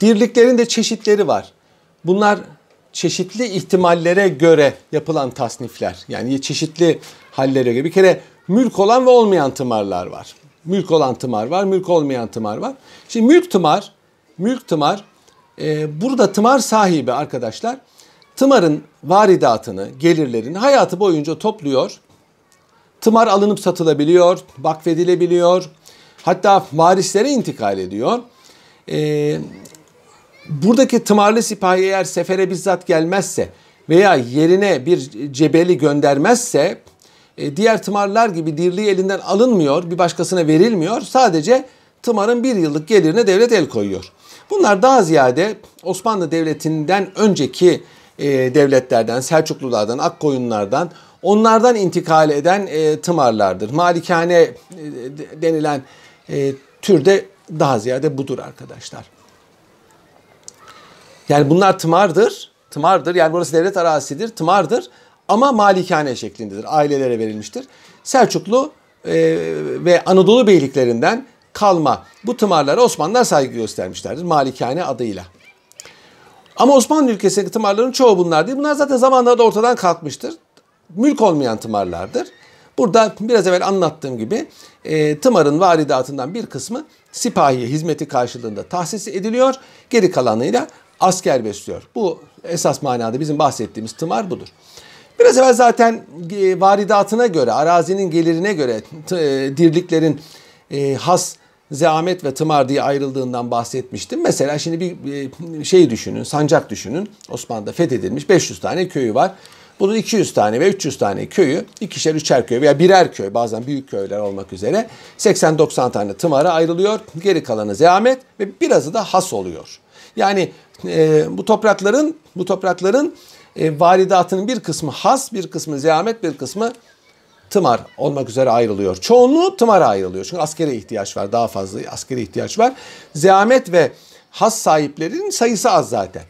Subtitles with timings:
[0.00, 1.52] dirliklerin de çeşitleri var.
[2.04, 2.38] Bunlar
[2.92, 6.04] çeşitli ihtimallere göre yapılan tasnifler.
[6.08, 6.98] Yani çeşitli
[7.30, 7.84] hallere göre.
[7.84, 10.34] Bir kere mülk olan ve olmayan tımarlar var.
[10.64, 12.74] Mülk olan tımar var, mülk olmayan tımar var.
[13.08, 13.92] Şimdi mülk tımar,
[14.38, 15.04] mülk tımar,
[15.60, 17.78] e, burada tımar sahibi arkadaşlar,
[18.36, 22.00] tımarın varidatını, gelirlerini hayatı boyunca topluyor.
[23.00, 25.70] Tımar alınıp satılabiliyor, vakfedilebiliyor,
[26.22, 28.18] hatta varislere intikal ediyor.
[28.90, 29.38] E,
[30.48, 33.48] buradaki tımarlı sipahi eğer sefere bizzat gelmezse
[33.88, 36.78] veya yerine bir cebeli göndermezse
[37.38, 41.00] e, diğer tımarlar gibi dirliği elinden alınmıyor, bir başkasına verilmiyor.
[41.00, 41.64] Sadece
[42.02, 44.12] tımarın bir yıllık gelirine devlet el koyuyor.
[44.50, 47.82] Bunlar daha ziyade Osmanlı Devleti'nden önceki
[48.18, 50.90] e, devletlerden, Selçuklulardan, Akkoyunlardan,
[51.22, 53.70] onlardan intikal eden e, tımarlardır.
[53.70, 54.54] Malikane e,
[55.42, 55.82] denilen
[56.30, 57.24] e, türde
[57.58, 59.04] daha ziyade budur arkadaşlar.
[61.28, 62.52] Yani bunlar tımardır.
[62.70, 63.14] Tımardır.
[63.14, 64.28] Yani burası devlet arazisidir.
[64.28, 64.90] Tımardır.
[65.28, 66.78] Ama malikane şeklindedir.
[66.78, 67.64] Ailelere verilmiştir.
[68.04, 68.72] Selçuklu
[69.04, 69.14] e,
[69.84, 74.22] ve Anadolu beyliklerinden kalma bu tımarlara Osmanlılar saygı göstermişlerdir.
[74.22, 75.24] Malikane adıyla.
[76.56, 78.58] Ama Osmanlı ülkesindeki tımarların çoğu bunlar değil.
[78.58, 80.34] Bunlar zaten zamanlarda ortadan kalkmıştır.
[80.96, 82.28] Mülk olmayan tımarlardır.
[82.78, 84.48] Burada biraz evvel anlattığım gibi
[84.84, 86.84] e, tımarın varidatından bir kısmı
[87.18, 89.54] sipahiye hizmeti karşılığında tahsis ediliyor.
[89.90, 90.68] Geri kalanıyla
[91.00, 91.82] asker besliyor.
[91.94, 94.48] Bu esas manada bizim bahsettiğimiz tımar budur.
[95.20, 99.16] Biraz evvel zaten e, varidatına göre, arazinin gelirine göre e,
[99.56, 100.20] dirliklerin
[100.70, 101.36] e, has,
[101.70, 104.22] zeamet ve tımar diye ayrıldığından bahsetmiştim.
[104.22, 107.10] Mesela şimdi bir şey düşünün, sancak düşünün.
[107.30, 109.32] Osmanlı'da fethedilmiş 500 tane köyü var.
[109.80, 113.90] Bunun 200 tane ve 300 tane köyü, ikişer üçer köy veya birer köy bazen büyük
[113.90, 117.00] köyler olmak üzere 80-90 tane tımara ayrılıyor.
[117.22, 119.80] Geri kalanı zeamet ve birazı da has oluyor.
[120.16, 120.52] Yani
[120.86, 123.14] e, bu toprakların bu toprakların
[123.56, 126.72] e, varidatının bir kısmı has, bir kısmı zeamet, bir kısmı
[127.50, 128.96] tımar olmak üzere ayrılıyor.
[128.96, 130.24] Çoğunluğu tımara ayrılıyor.
[130.24, 131.32] Çünkü askere ihtiyaç var.
[131.32, 132.72] Daha fazla askere ihtiyaç var.
[133.14, 133.92] Zeamet ve
[134.30, 136.22] has sahiplerinin sayısı az zaten.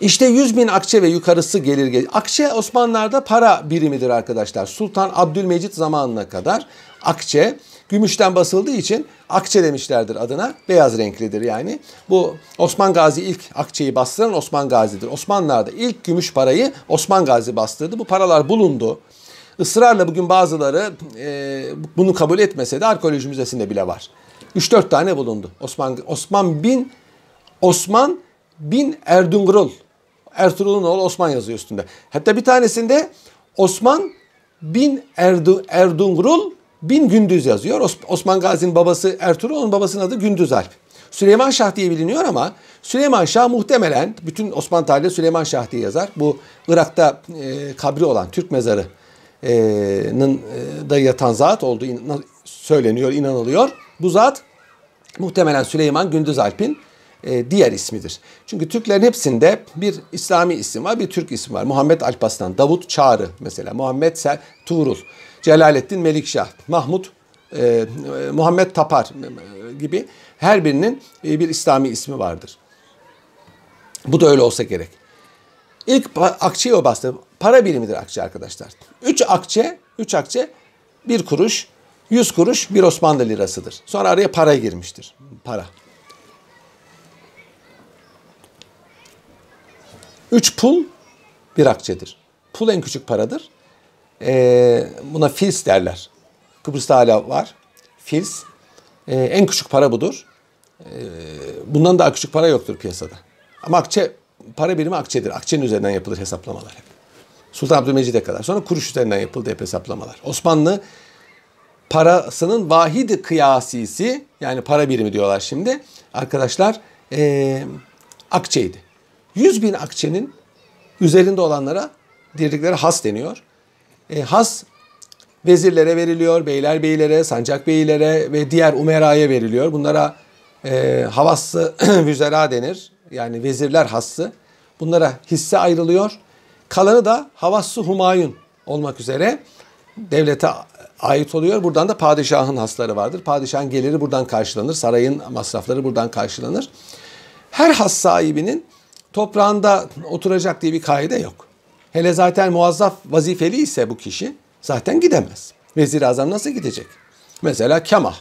[0.00, 2.08] İşte 100 bin akçe ve yukarısı gelir gelir.
[2.12, 4.66] Akçe Osmanlılar'da para birimidir arkadaşlar.
[4.66, 6.66] Sultan Abdülmecit zamanına kadar
[7.02, 7.58] akçe
[7.88, 10.54] Gümüşten basıldığı için akçe demişlerdir adına.
[10.68, 11.78] Beyaz renklidir yani.
[12.10, 15.08] Bu Osman Gazi ilk akçeyi bastıran Osman Gazi'dir.
[15.08, 17.98] Osmanlılar'da ilk gümüş parayı Osman Gazi bastırdı.
[17.98, 19.00] Bu paralar bulundu.
[19.58, 21.64] Israrla bugün bazıları e,
[21.96, 24.10] bunu kabul etmese de arkeoloji müzesinde bile var.
[24.56, 25.50] 3-4 tane bulundu.
[25.60, 26.92] Osman Osman bin
[27.60, 28.20] Osman
[28.58, 29.70] bin Erdungurul.
[30.36, 31.84] Ertuğrul'un oğlu Osman yazıyor üstünde.
[32.10, 33.10] Hatta bir tanesinde
[33.56, 34.10] Osman
[34.62, 36.50] bin Erdu, Erdungurul
[36.82, 37.90] Bin Gündüz yazıyor.
[38.08, 40.70] Osman Gazi'nin babası Ertuğrul, onun babasının adı Gündüz Alp.
[41.10, 42.52] Süleyman Şah diye biliniyor ama
[42.82, 46.08] Süleyman Şah muhtemelen bütün Osmanlı tarihinde Süleyman Şah diye yazar.
[46.16, 46.38] Bu
[46.68, 48.90] Irak'ta e, kabri olan Türk mezarının
[49.42, 51.86] e, da yatan zat olduğu
[52.44, 53.70] söyleniyor, inanılıyor.
[54.00, 54.42] Bu zat
[55.18, 56.78] muhtemelen Süleyman Gündüz Alp'in
[57.24, 58.20] e, diğer ismidir.
[58.46, 61.64] Çünkü Türklerin hepsinde bir İslami isim var, bir Türk ismi var.
[61.64, 64.96] Muhammed Alparslan, Davut Çağrı mesela, Muhammed Sel Tuğrul.
[65.42, 67.12] Celalettin Melikşah, Mahmut,
[67.56, 67.86] e,
[68.32, 69.10] Muhammed Tapar
[69.78, 70.06] gibi
[70.38, 72.58] her birinin e, bir İslami ismi vardır.
[74.06, 74.88] Bu da öyle olsa gerek.
[75.86, 76.10] İlk
[76.40, 77.14] akçeyi o bastı.
[77.40, 78.68] Para birimidir akçe arkadaşlar.
[79.02, 80.50] Üç akçe, üç akçe
[81.08, 81.68] bir kuruş,
[82.10, 83.80] yüz kuruş bir Osmanlı lirasıdır.
[83.86, 85.14] Sonra araya para girmiştir.
[85.44, 85.66] Para.
[90.32, 90.84] Üç pul
[91.56, 92.16] bir akçedir.
[92.52, 93.48] Pul en küçük paradır.
[94.22, 96.10] E, buna fils derler.
[96.62, 97.54] Kıbrıs'ta hala var.
[97.98, 98.42] Fils.
[99.08, 100.26] E, en küçük para budur.
[100.80, 100.90] E,
[101.66, 103.14] bundan daha küçük para yoktur piyasada.
[103.62, 104.12] Ama akçe,
[104.56, 105.36] para birimi akçedir.
[105.36, 106.84] Akçenin üzerinden yapılır hesaplamalar hep.
[107.52, 108.42] Sultan Abdülmecid'e kadar.
[108.42, 110.16] Sonra kuruş üzerinden yapıldı hep hesaplamalar.
[110.24, 110.80] Osmanlı
[111.90, 115.80] parasının vahidi kıyasisi yani para birimi diyorlar şimdi.
[116.14, 116.80] Arkadaşlar
[117.12, 117.64] e,
[118.30, 118.85] akçeydi.
[119.36, 120.34] 100 bin akçenin
[121.00, 121.90] üzerinde olanlara
[122.38, 123.42] dirliklere has deniyor
[124.10, 124.64] e, has
[125.46, 129.72] vezirlere veriliyor, beyler beylere, sancak beylere ve diğer umeraya veriliyor.
[129.72, 130.16] Bunlara
[130.64, 132.92] e, havassı vüzera denir.
[133.10, 134.32] Yani vezirler hası.
[134.80, 136.18] Bunlara hisse ayrılıyor.
[136.68, 138.36] Kalanı da havassı humayun
[138.66, 139.38] olmak üzere
[139.96, 140.48] devlete
[141.00, 141.62] ait oluyor.
[141.62, 143.20] Buradan da padişahın hasları vardır.
[143.20, 144.74] Padişahın geliri buradan karşılanır.
[144.74, 146.68] Sarayın masrafları buradan karşılanır.
[147.50, 148.64] Her has sahibinin
[149.16, 151.46] toprağında oturacak diye bir kaide yok.
[151.92, 155.52] Hele zaten muazzaf vazifeli ise bu kişi zaten gidemez.
[155.76, 156.86] Vezir Azam nasıl gidecek?
[157.42, 158.16] Mesela Kemah.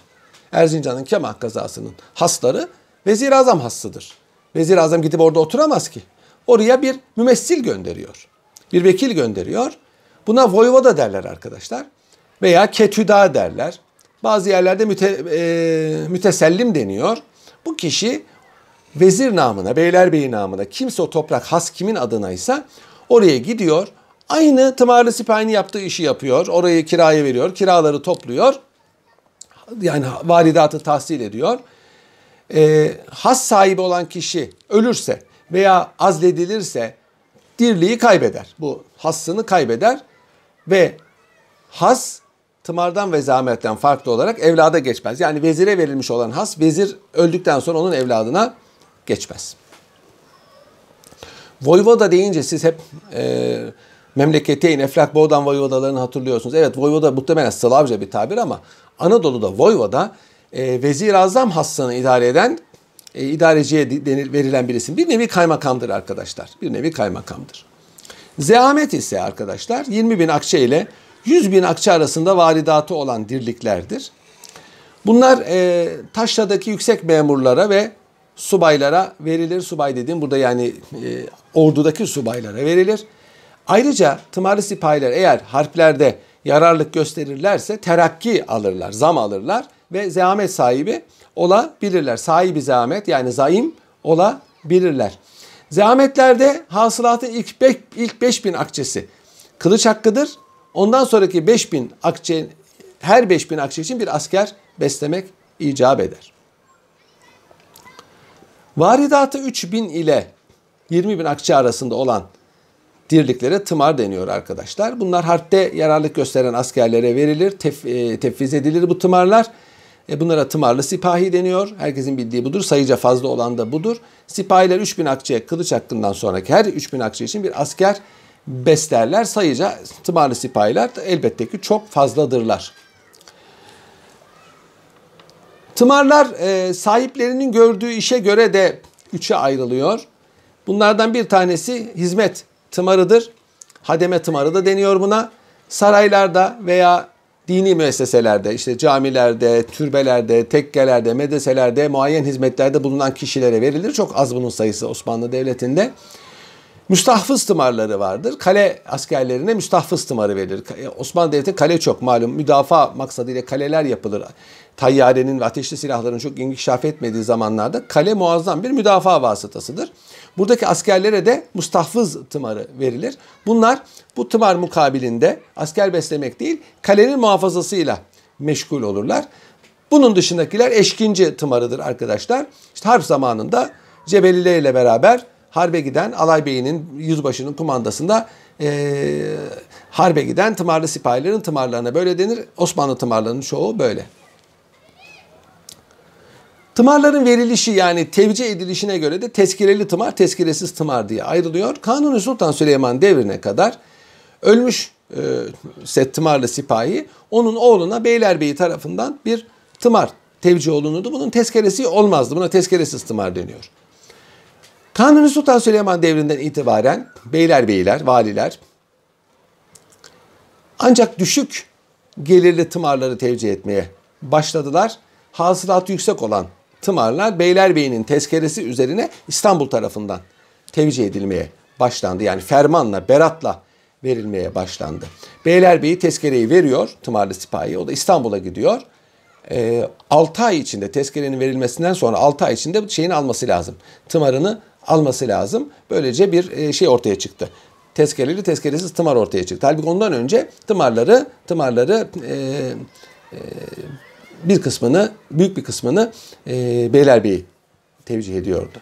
[0.51, 2.69] Erzincan'ın Kemah kazasının hasları
[3.07, 4.13] vezir azam hassıdır.
[4.56, 6.01] Vezir azam gidip orada oturamaz ki.
[6.47, 8.27] Oraya bir mümessil gönderiyor.
[8.74, 9.71] Bir vekil gönderiyor.
[10.27, 11.86] Buna voyvoda derler arkadaşlar.
[12.41, 13.80] Veya ketüda derler.
[14.24, 17.18] Bazı yerlerde müte, e, mütesellim deniyor.
[17.65, 18.24] Bu kişi
[18.95, 22.65] vezir namına, beylerbeyi namına kimse o toprak has kimin adınaysa
[23.09, 23.88] oraya gidiyor.
[24.30, 26.47] Aynı tımarlı sipahinin yaptığı işi yapıyor.
[26.47, 27.56] Orayı kiraya veriyor.
[27.56, 28.56] Kiraları topluyor.
[29.81, 31.59] Yani varidatı tahsil ediyor.
[32.53, 36.95] E, has sahibi olan kişi ölürse veya azledilirse
[37.59, 38.56] dirliği kaybeder.
[38.59, 40.00] Bu hassını kaybeder
[40.68, 40.98] ve
[41.69, 42.19] has
[42.63, 45.19] tımardan ve zahmetten farklı olarak evlada geçmez.
[45.19, 48.53] Yani vezire verilmiş olan has vezir öldükten sonra onun evladına
[49.06, 49.56] geçmez.
[51.62, 52.80] Voyvoda deyince siz hep
[53.13, 53.62] e,
[54.16, 56.56] memleketeyn, Eflak Boğdan voyvodalarını hatırlıyorsunuz.
[56.56, 58.62] Evet voyvoda muhtemelen Slavca bir tabir ama
[59.00, 60.16] Anadolu'da voyvoda
[60.54, 62.60] e, vezir azam hassını idare eden
[63.16, 64.98] e, idareciye denir, verilen bir isim.
[64.98, 66.50] Bir nevi kaymakamdır arkadaşlar.
[66.62, 67.66] Bir nevi kaymakamdır.
[68.40, 70.88] Zeamet ise arkadaşlar 20 bin akçe ile
[71.25, 74.12] 100 bin akçe arasında varidatı olan dirliklerdir.
[75.06, 77.92] Bunlar e, taşladaki yüksek memurlara ve
[78.36, 79.62] subaylara verilir.
[79.62, 83.04] Subay dediğim burada yani e, ordudaki subaylara verilir.
[83.68, 86.16] Ayrıca tımarlı sipahiler eğer harplerde
[86.46, 91.02] yararlık gösterirlerse terakki alırlar, zam alırlar ve zehamet sahibi
[91.36, 92.18] olabilirler.
[92.18, 93.74] Sahibi zehamet yani zaim
[94.04, 95.20] olabilirler.
[95.70, 99.08] Zehametlerde hasılatın ilk, beş, ilk 5000 akçesi
[99.60, 100.30] kılıç hakkıdır.
[100.74, 102.48] Ondan sonraki 5000 akçe
[103.00, 105.26] her 5000 akçe için bir asker beslemek
[105.60, 106.35] icap eder.
[108.77, 110.27] Varidatı 3000 ile
[110.89, 112.24] 20 bin akçe arasında olan
[113.10, 115.00] dirliklere tımar deniyor arkadaşlar.
[115.00, 119.45] Bunlar harpte yararlık gösteren askerlere verilir, tef, e, tefviz edilir bu tımarlar.
[120.10, 121.74] E, bunlara tımarlı sipahi deniyor.
[121.77, 122.62] Herkesin bildiği budur.
[122.62, 123.98] Sayıca fazla olan da budur.
[124.27, 127.98] Sipahiler 3000 akçeye kılıç hakkından sonraki her 3000 akçe için bir asker
[128.48, 129.24] beslerler.
[129.24, 132.74] Sayıca tımarlı sipahiler elbette ki çok fazladırlar.
[135.75, 138.80] Tımarlar e, sahiplerinin gördüğü işe göre de
[139.13, 140.00] üçe ayrılıyor.
[140.68, 143.31] Bunlardan bir tanesi hizmet tımarıdır.
[143.81, 145.31] Hademe tımarı da deniyor buna.
[145.69, 147.07] Saraylarda veya
[147.48, 153.94] dini müesseselerde, işte camilerde, türbelerde, tekkelerde, medreselerde, muayyen hizmetlerde bulunan kişilere verilir.
[153.94, 155.92] Çok az bunun sayısı Osmanlı Devleti'nde.
[156.89, 158.39] Müstahfız tımarları vardır.
[158.39, 160.63] Kale askerlerine müstahfız tımarı verilir.
[160.98, 162.31] Osmanlı Devleti kale çok malum.
[162.31, 164.24] Müdafaa maksadıyla kaleler yapılır.
[164.77, 169.92] Tayyarenin ve ateşli silahların çok inkişaf etmediği zamanlarda kale muazzam bir müdafaa vasıtasıdır.
[170.38, 173.18] Buradaki askerlere de mustahfız tımarı verilir.
[173.45, 173.80] Bunlar
[174.18, 177.98] bu tımar mukabilinde asker beslemek değil, kalenin muhafazasıyla
[178.39, 179.25] meşgul olurlar.
[179.92, 182.45] Bunun dışındakiler eşkinci tımarıdır arkadaşlar.
[182.75, 183.69] İşte harp zamanında
[184.06, 188.27] Cebeliler ile beraber harbe giden alay beyinin yüzbaşının kumandasında
[188.62, 189.36] e,
[189.92, 192.39] harbe giden tımarlı sipahilerin tımarlarına böyle denir.
[192.57, 194.06] Osmanlı tımarlarının çoğu böyle.
[196.75, 201.75] Tımarların verilişi yani tevcih edilişine göre de tezkireli tımar, tezkiresiz tımar diye ayrılıyor.
[201.75, 203.77] Kanuni Sultan Süleyman devrine kadar
[204.42, 205.22] ölmüş e,
[205.86, 209.48] Set Tımarlı sipahi onun oğluna Beylerbeyi tarafından bir
[209.80, 210.10] tımar
[210.42, 211.13] tevcih olunurdu.
[211.13, 212.36] Bunun tezkeresi olmazdı.
[212.36, 213.69] Buna tezkeresiz tımar deniyor.
[214.94, 218.60] Kanuni Sultan Süleyman devrinden itibaren beylerbeyler, valiler
[220.79, 221.67] ancak düşük
[222.24, 223.89] gelirli tımarları tevcih etmeye
[224.22, 224.98] başladılar.
[225.32, 226.46] Hasılatı yüksek olan
[226.86, 230.20] tımarlar Beylerbeyi'nin tezkeresi üzerine İstanbul tarafından
[230.72, 231.50] tevcih edilmeye
[231.80, 232.24] başlandı.
[232.24, 233.62] Yani fermanla, beratla
[234.04, 235.06] verilmeye başlandı.
[235.46, 237.77] Beylerbeyi tezkereyi veriyor tımarlı sipahi.
[237.77, 238.82] O da İstanbul'a gidiyor.
[239.51, 243.75] E, 6 ay içinde tezkerenin verilmesinden sonra 6 ay içinde şeyini alması lazım.
[244.10, 245.70] Tımarını alması lazım.
[245.89, 247.50] Böylece bir e, şey ortaya çıktı.
[247.96, 249.68] Tezkereli tezkeresiz tımar ortaya çıktı.
[249.68, 252.36] Halbuki ondan önce tımarları tımarları e,
[253.34, 253.39] e,
[254.50, 256.12] bir kısmını, büyük bir kısmını
[256.48, 256.54] e,
[256.94, 257.46] Beylerbeyi
[258.06, 258.78] tevcih ediyordu.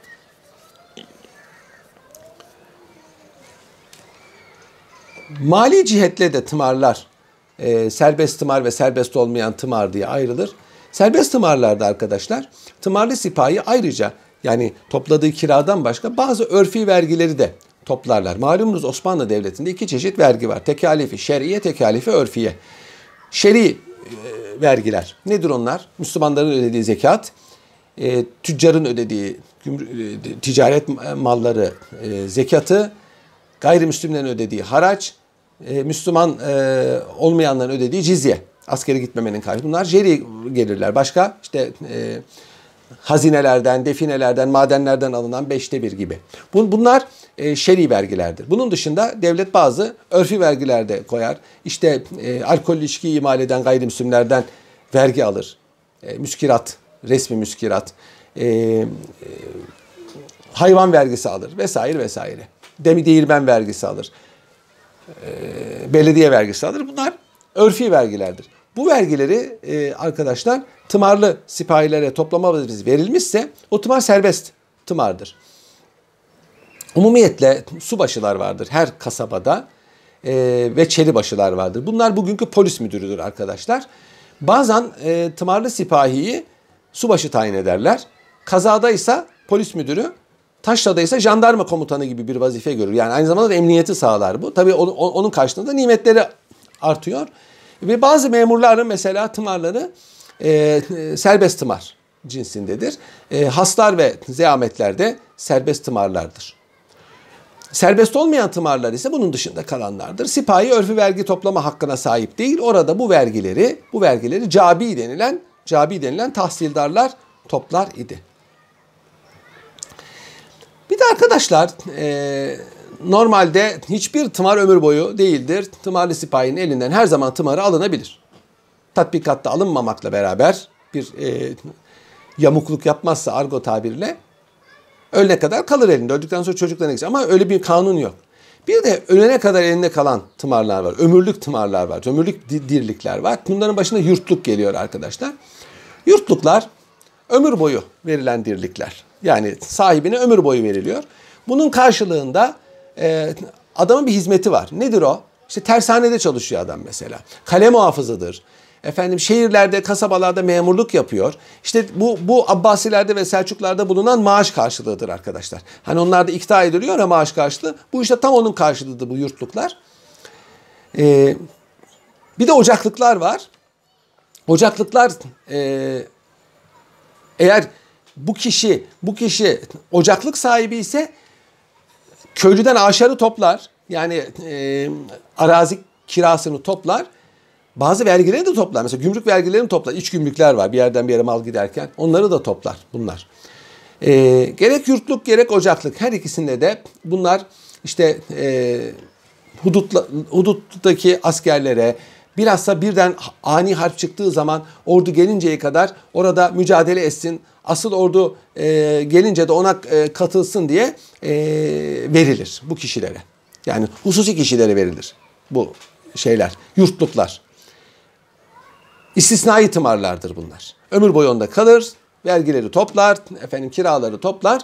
[5.42, 7.08] Mali cihetle de tımarlar,
[7.60, 10.50] e, serbest tımar ve serbest olmayan tımar diye ayrılır.
[10.92, 12.50] Serbest tımarlarda arkadaşlar,
[12.82, 17.52] tımarlı sipahi ayrıca yani topladığı kiradan başka bazı örfi vergileri de
[17.86, 18.36] toplarlar.
[18.36, 20.66] Malumunuz Osmanlı Devleti'nde iki çeşit vergi var.
[20.66, 22.56] Tekalifi şer'iye, tekalifi örfiye.
[23.32, 25.16] Şer'i e, vergiler.
[25.26, 25.86] Nedir onlar?
[25.98, 27.32] Müslümanların ödediği zekat,
[27.98, 32.92] e, tüccarın ödediği e, ticaret malları e, zekatı,
[33.62, 35.16] gayrimüslimlerin ödediği haraç,
[35.68, 38.42] e, Müslüman e, olmayanların ödediği cizye.
[38.68, 39.64] Askere gitmemenin karşı.
[39.64, 40.96] Bunlar jeri gelirler.
[40.96, 42.22] Başka işte e,
[43.02, 46.20] hazinelerden, definelerden, madenlerden alınan beşte bir gibi.
[46.54, 47.06] Bunlar
[47.38, 48.50] e, şer'i vergilerdir.
[48.50, 51.38] Bunun dışında devlet bazı örfi vergiler de koyar.
[51.66, 54.44] İşte e, alkol ilişki imal eden gayrimüslimlerden
[54.96, 55.58] vergi alır.
[56.04, 56.78] E, müskirat,
[57.10, 57.94] resmi müskirat,
[60.54, 62.48] hayvan vergisi alır vesaire vesaire.
[62.80, 64.12] Demi değirmen vergisi alır.
[65.94, 66.88] Belediye vergisi alır.
[66.88, 67.14] Bunlar
[67.56, 68.46] örfi vergilerdir.
[68.76, 74.52] Bu vergileri e, arkadaşlar tımarlı sipahilere toplama verilmişse o tımar serbest
[74.86, 75.36] tımardır.
[76.96, 79.68] Umumiyetle subaşılar vardır her kasabada
[80.26, 80.34] e,
[80.76, 81.86] ve çelibaşılar vardır.
[81.86, 83.84] Bunlar bugünkü polis müdürüdür arkadaşlar.
[84.42, 86.46] Bazen e, tımarlı sipahiyi
[86.94, 88.04] subaşı tayin ederler.
[88.46, 90.14] Kazada ise polis müdürü,
[90.64, 92.94] Taşla'da ise jandarma komutanı gibi bir vazife görür.
[92.94, 94.54] Yani aynı zamanda da emniyeti sağlar bu.
[94.54, 96.24] Tabii onun karşılığında nimetleri
[96.82, 97.28] artıyor.
[97.88, 99.92] Ve bazı memurların mesela tımarları
[100.42, 100.82] e,
[101.18, 101.98] serbest tımar
[102.28, 102.98] cinsindedir.
[103.32, 106.56] E, haslar ve zeametlerde serbest tımarlardır.
[107.72, 110.26] Serbest olmayan tımarlar ise bunun dışında kalanlardır.
[110.26, 112.60] Sipahi örfü vergi toplama hakkına sahip değil.
[112.62, 117.12] Orada bu vergileri, bu vergileri cabi denilen, cabi denilen tahsildarlar
[117.48, 118.20] toplar idi.
[120.90, 122.58] Bir de arkadaşlar e,
[123.06, 125.70] normalde hiçbir tımar ömür boyu değildir.
[125.84, 128.20] Tımarlı sipahinin elinden her zaman tımarı alınabilir.
[128.96, 131.56] Tatbikatta alınmamakla beraber bir e,
[132.38, 134.18] yamukluk yapmazsa argo tabirle
[135.12, 136.14] ölene kadar kalır elinde.
[136.14, 137.08] Öldükten sonra çocuklarına geçer.
[137.08, 138.16] Ama öyle bir kanun yok.
[138.68, 140.96] Bir de ölene kadar elinde kalan tımarlar var.
[141.00, 142.08] Ömürlük tımarlar var.
[142.08, 143.40] Ömürlük dirlikler var.
[143.48, 145.34] Bunların başında yurtluk geliyor arkadaşlar.
[146.06, 146.70] Yurtluklar
[147.30, 149.04] ömür boyu verilen dirlikler.
[149.24, 151.04] Yani sahibine ömür boyu veriliyor.
[151.48, 152.56] Bunun karşılığında
[152.98, 153.36] e,
[153.76, 154.70] adamın bir hizmeti var.
[154.72, 155.22] Nedir o?
[155.50, 157.20] İşte tersanede çalışıyor adam mesela.
[157.46, 158.44] Kale muhafızıdır.
[158.84, 161.34] Efendim şehirlerde, kasabalarda memurluk yapıyor.
[161.64, 165.62] İşte bu bu Abbasilerde ve Selçuklarda bulunan maaş karşılığıdır arkadaşlar.
[165.84, 167.76] Hani onlar da ikta ediliyor ya maaş karşılığı.
[167.94, 169.78] Bu işte tam onun karşılığıdır bu yurtluklar.
[170.98, 171.38] Ee,
[172.40, 173.42] bir de ocaklıklar var.
[174.48, 175.12] Ocaklıklar
[175.50, 176.08] e,
[177.40, 177.68] eğer
[178.18, 181.14] bu kişi bu kişi ocaklık sahibi ise
[182.36, 183.70] köylüden aşarı toplar.
[183.90, 184.90] Yani e,
[185.38, 187.06] arazi kirasını toplar.
[187.76, 188.84] Bazı vergileri de toplar.
[188.84, 189.94] Mesela gümrük vergilerini toplar.
[189.94, 191.90] İç gümrükler var bir yerden bir yere mal giderken.
[191.98, 193.28] Onları da toplar bunlar.
[194.02, 197.42] E, gerek yurtluk gerek ocaklık her ikisinde de bunlar
[197.84, 198.80] işte e,
[199.64, 201.96] hudutla, huduttaki askerlere
[202.38, 207.42] bilhassa birden ani harp çıktığı zaman ordu gelinceye kadar orada mücadele etsin.
[207.66, 208.64] Asıl ordu e,
[209.08, 211.32] gelince de ona e, katılsın diye e,
[212.14, 213.18] verilir bu kişilere.
[213.66, 215.16] Yani hususi kişilere verilir
[215.52, 215.74] bu
[216.16, 217.42] şeyler, yurtluklar.
[219.16, 220.76] İstisnai tımarlardır bunlar.
[220.92, 221.94] Ömür boyu onda kalır,
[222.26, 224.62] vergileri toplar, efendim kiraları toplar,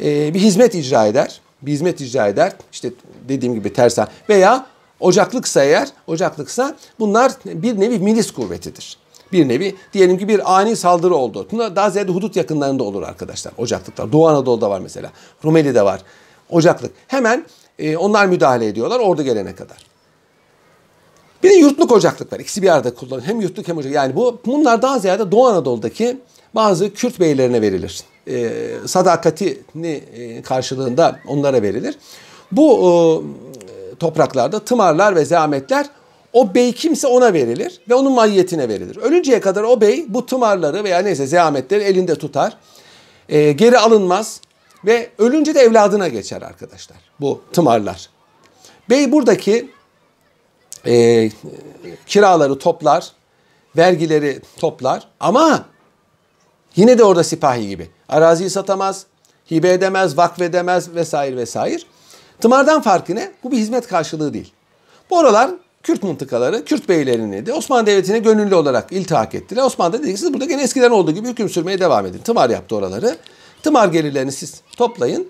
[0.00, 1.40] e, bir hizmet icra eder.
[1.62, 2.52] Bir hizmet icra eder.
[2.72, 2.90] İşte
[3.28, 4.66] dediğim gibi tersa veya
[5.00, 8.96] ocaklıksa eğer, ocaklıksa bunlar bir nevi milis kuvvetidir.
[9.32, 11.46] Bir nevi diyelim ki bir ani saldırı oldu.
[11.52, 13.52] Bunlar daha ziyade hudut yakınlarında olur arkadaşlar.
[13.58, 14.12] Ocaklıklar.
[14.12, 15.10] Doğu Anadolu'da var mesela.
[15.44, 16.00] Rumeli'de var.
[16.50, 16.92] Ocaklık.
[17.06, 17.46] Hemen
[17.78, 19.76] e, onlar müdahale ediyorlar ordu gelene kadar.
[21.42, 22.40] Bir de yurtluk ocaklık var.
[22.40, 23.26] İkisi bir arada kullanılıyor.
[23.26, 23.92] Hem yurtluk hem ocak.
[23.92, 26.18] Yani bu bunlar daha ziyade Doğu Anadolu'daki
[26.54, 28.02] bazı Kürt beylerine verilir.
[28.28, 28.52] E,
[28.86, 31.94] sadakatini e, karşılığında onlara verilir.
[32.52, 32.90] Bu e,
[33.98, 35.86] topraklarda tımarlar ve zahmetler
[36.32, 38.96] o bey kimse ona verilir ve onun mahiyetine verilir.
[38.96, 42.56] Ölünceye kadar o bey bu tımarları veya neyse zahmetleri elinde tutar.
[43.28, 44.40] E, geri alınmaz
[44.84, 48.10] ve ölünce de evladına geçer arkadaşlar bu tımarlar.
[48.90, 49.70] Bey buradaki
[50.86, 51.30] e,
[52.06, 53.12] kiraları toplar,
[53.76, 55.64] vergileri toplar ama
[56.76, 57.90] yine de orada sipahi gibi.
[58.08, 59.06] Araziyi satamaz,
[59.50, 61.82] hibe edemez, vakfedemez vesaire vesaire.
[62.40, 63.32] Tımardan farkı ne?
[63.44, 64.52] Bu bir hizmet karşılığı değil.
[65.10, 65.50] Bu oralar
[65.82, 69.62] Kürt mıntıkaları, Kürt beylerinin de Osmanlı Devleti'ne gönüllü olarak iltihak ettiler.
[69.62, 72.18] Osmanlı dedi ki siz burada gene eskiden olduğu gibi hüküm sürmeye devam edin.
[72.18, 73.16] Tımar yaptı oraları.
[73.62, 75.28] Tımar gelirlerini siz toplayın.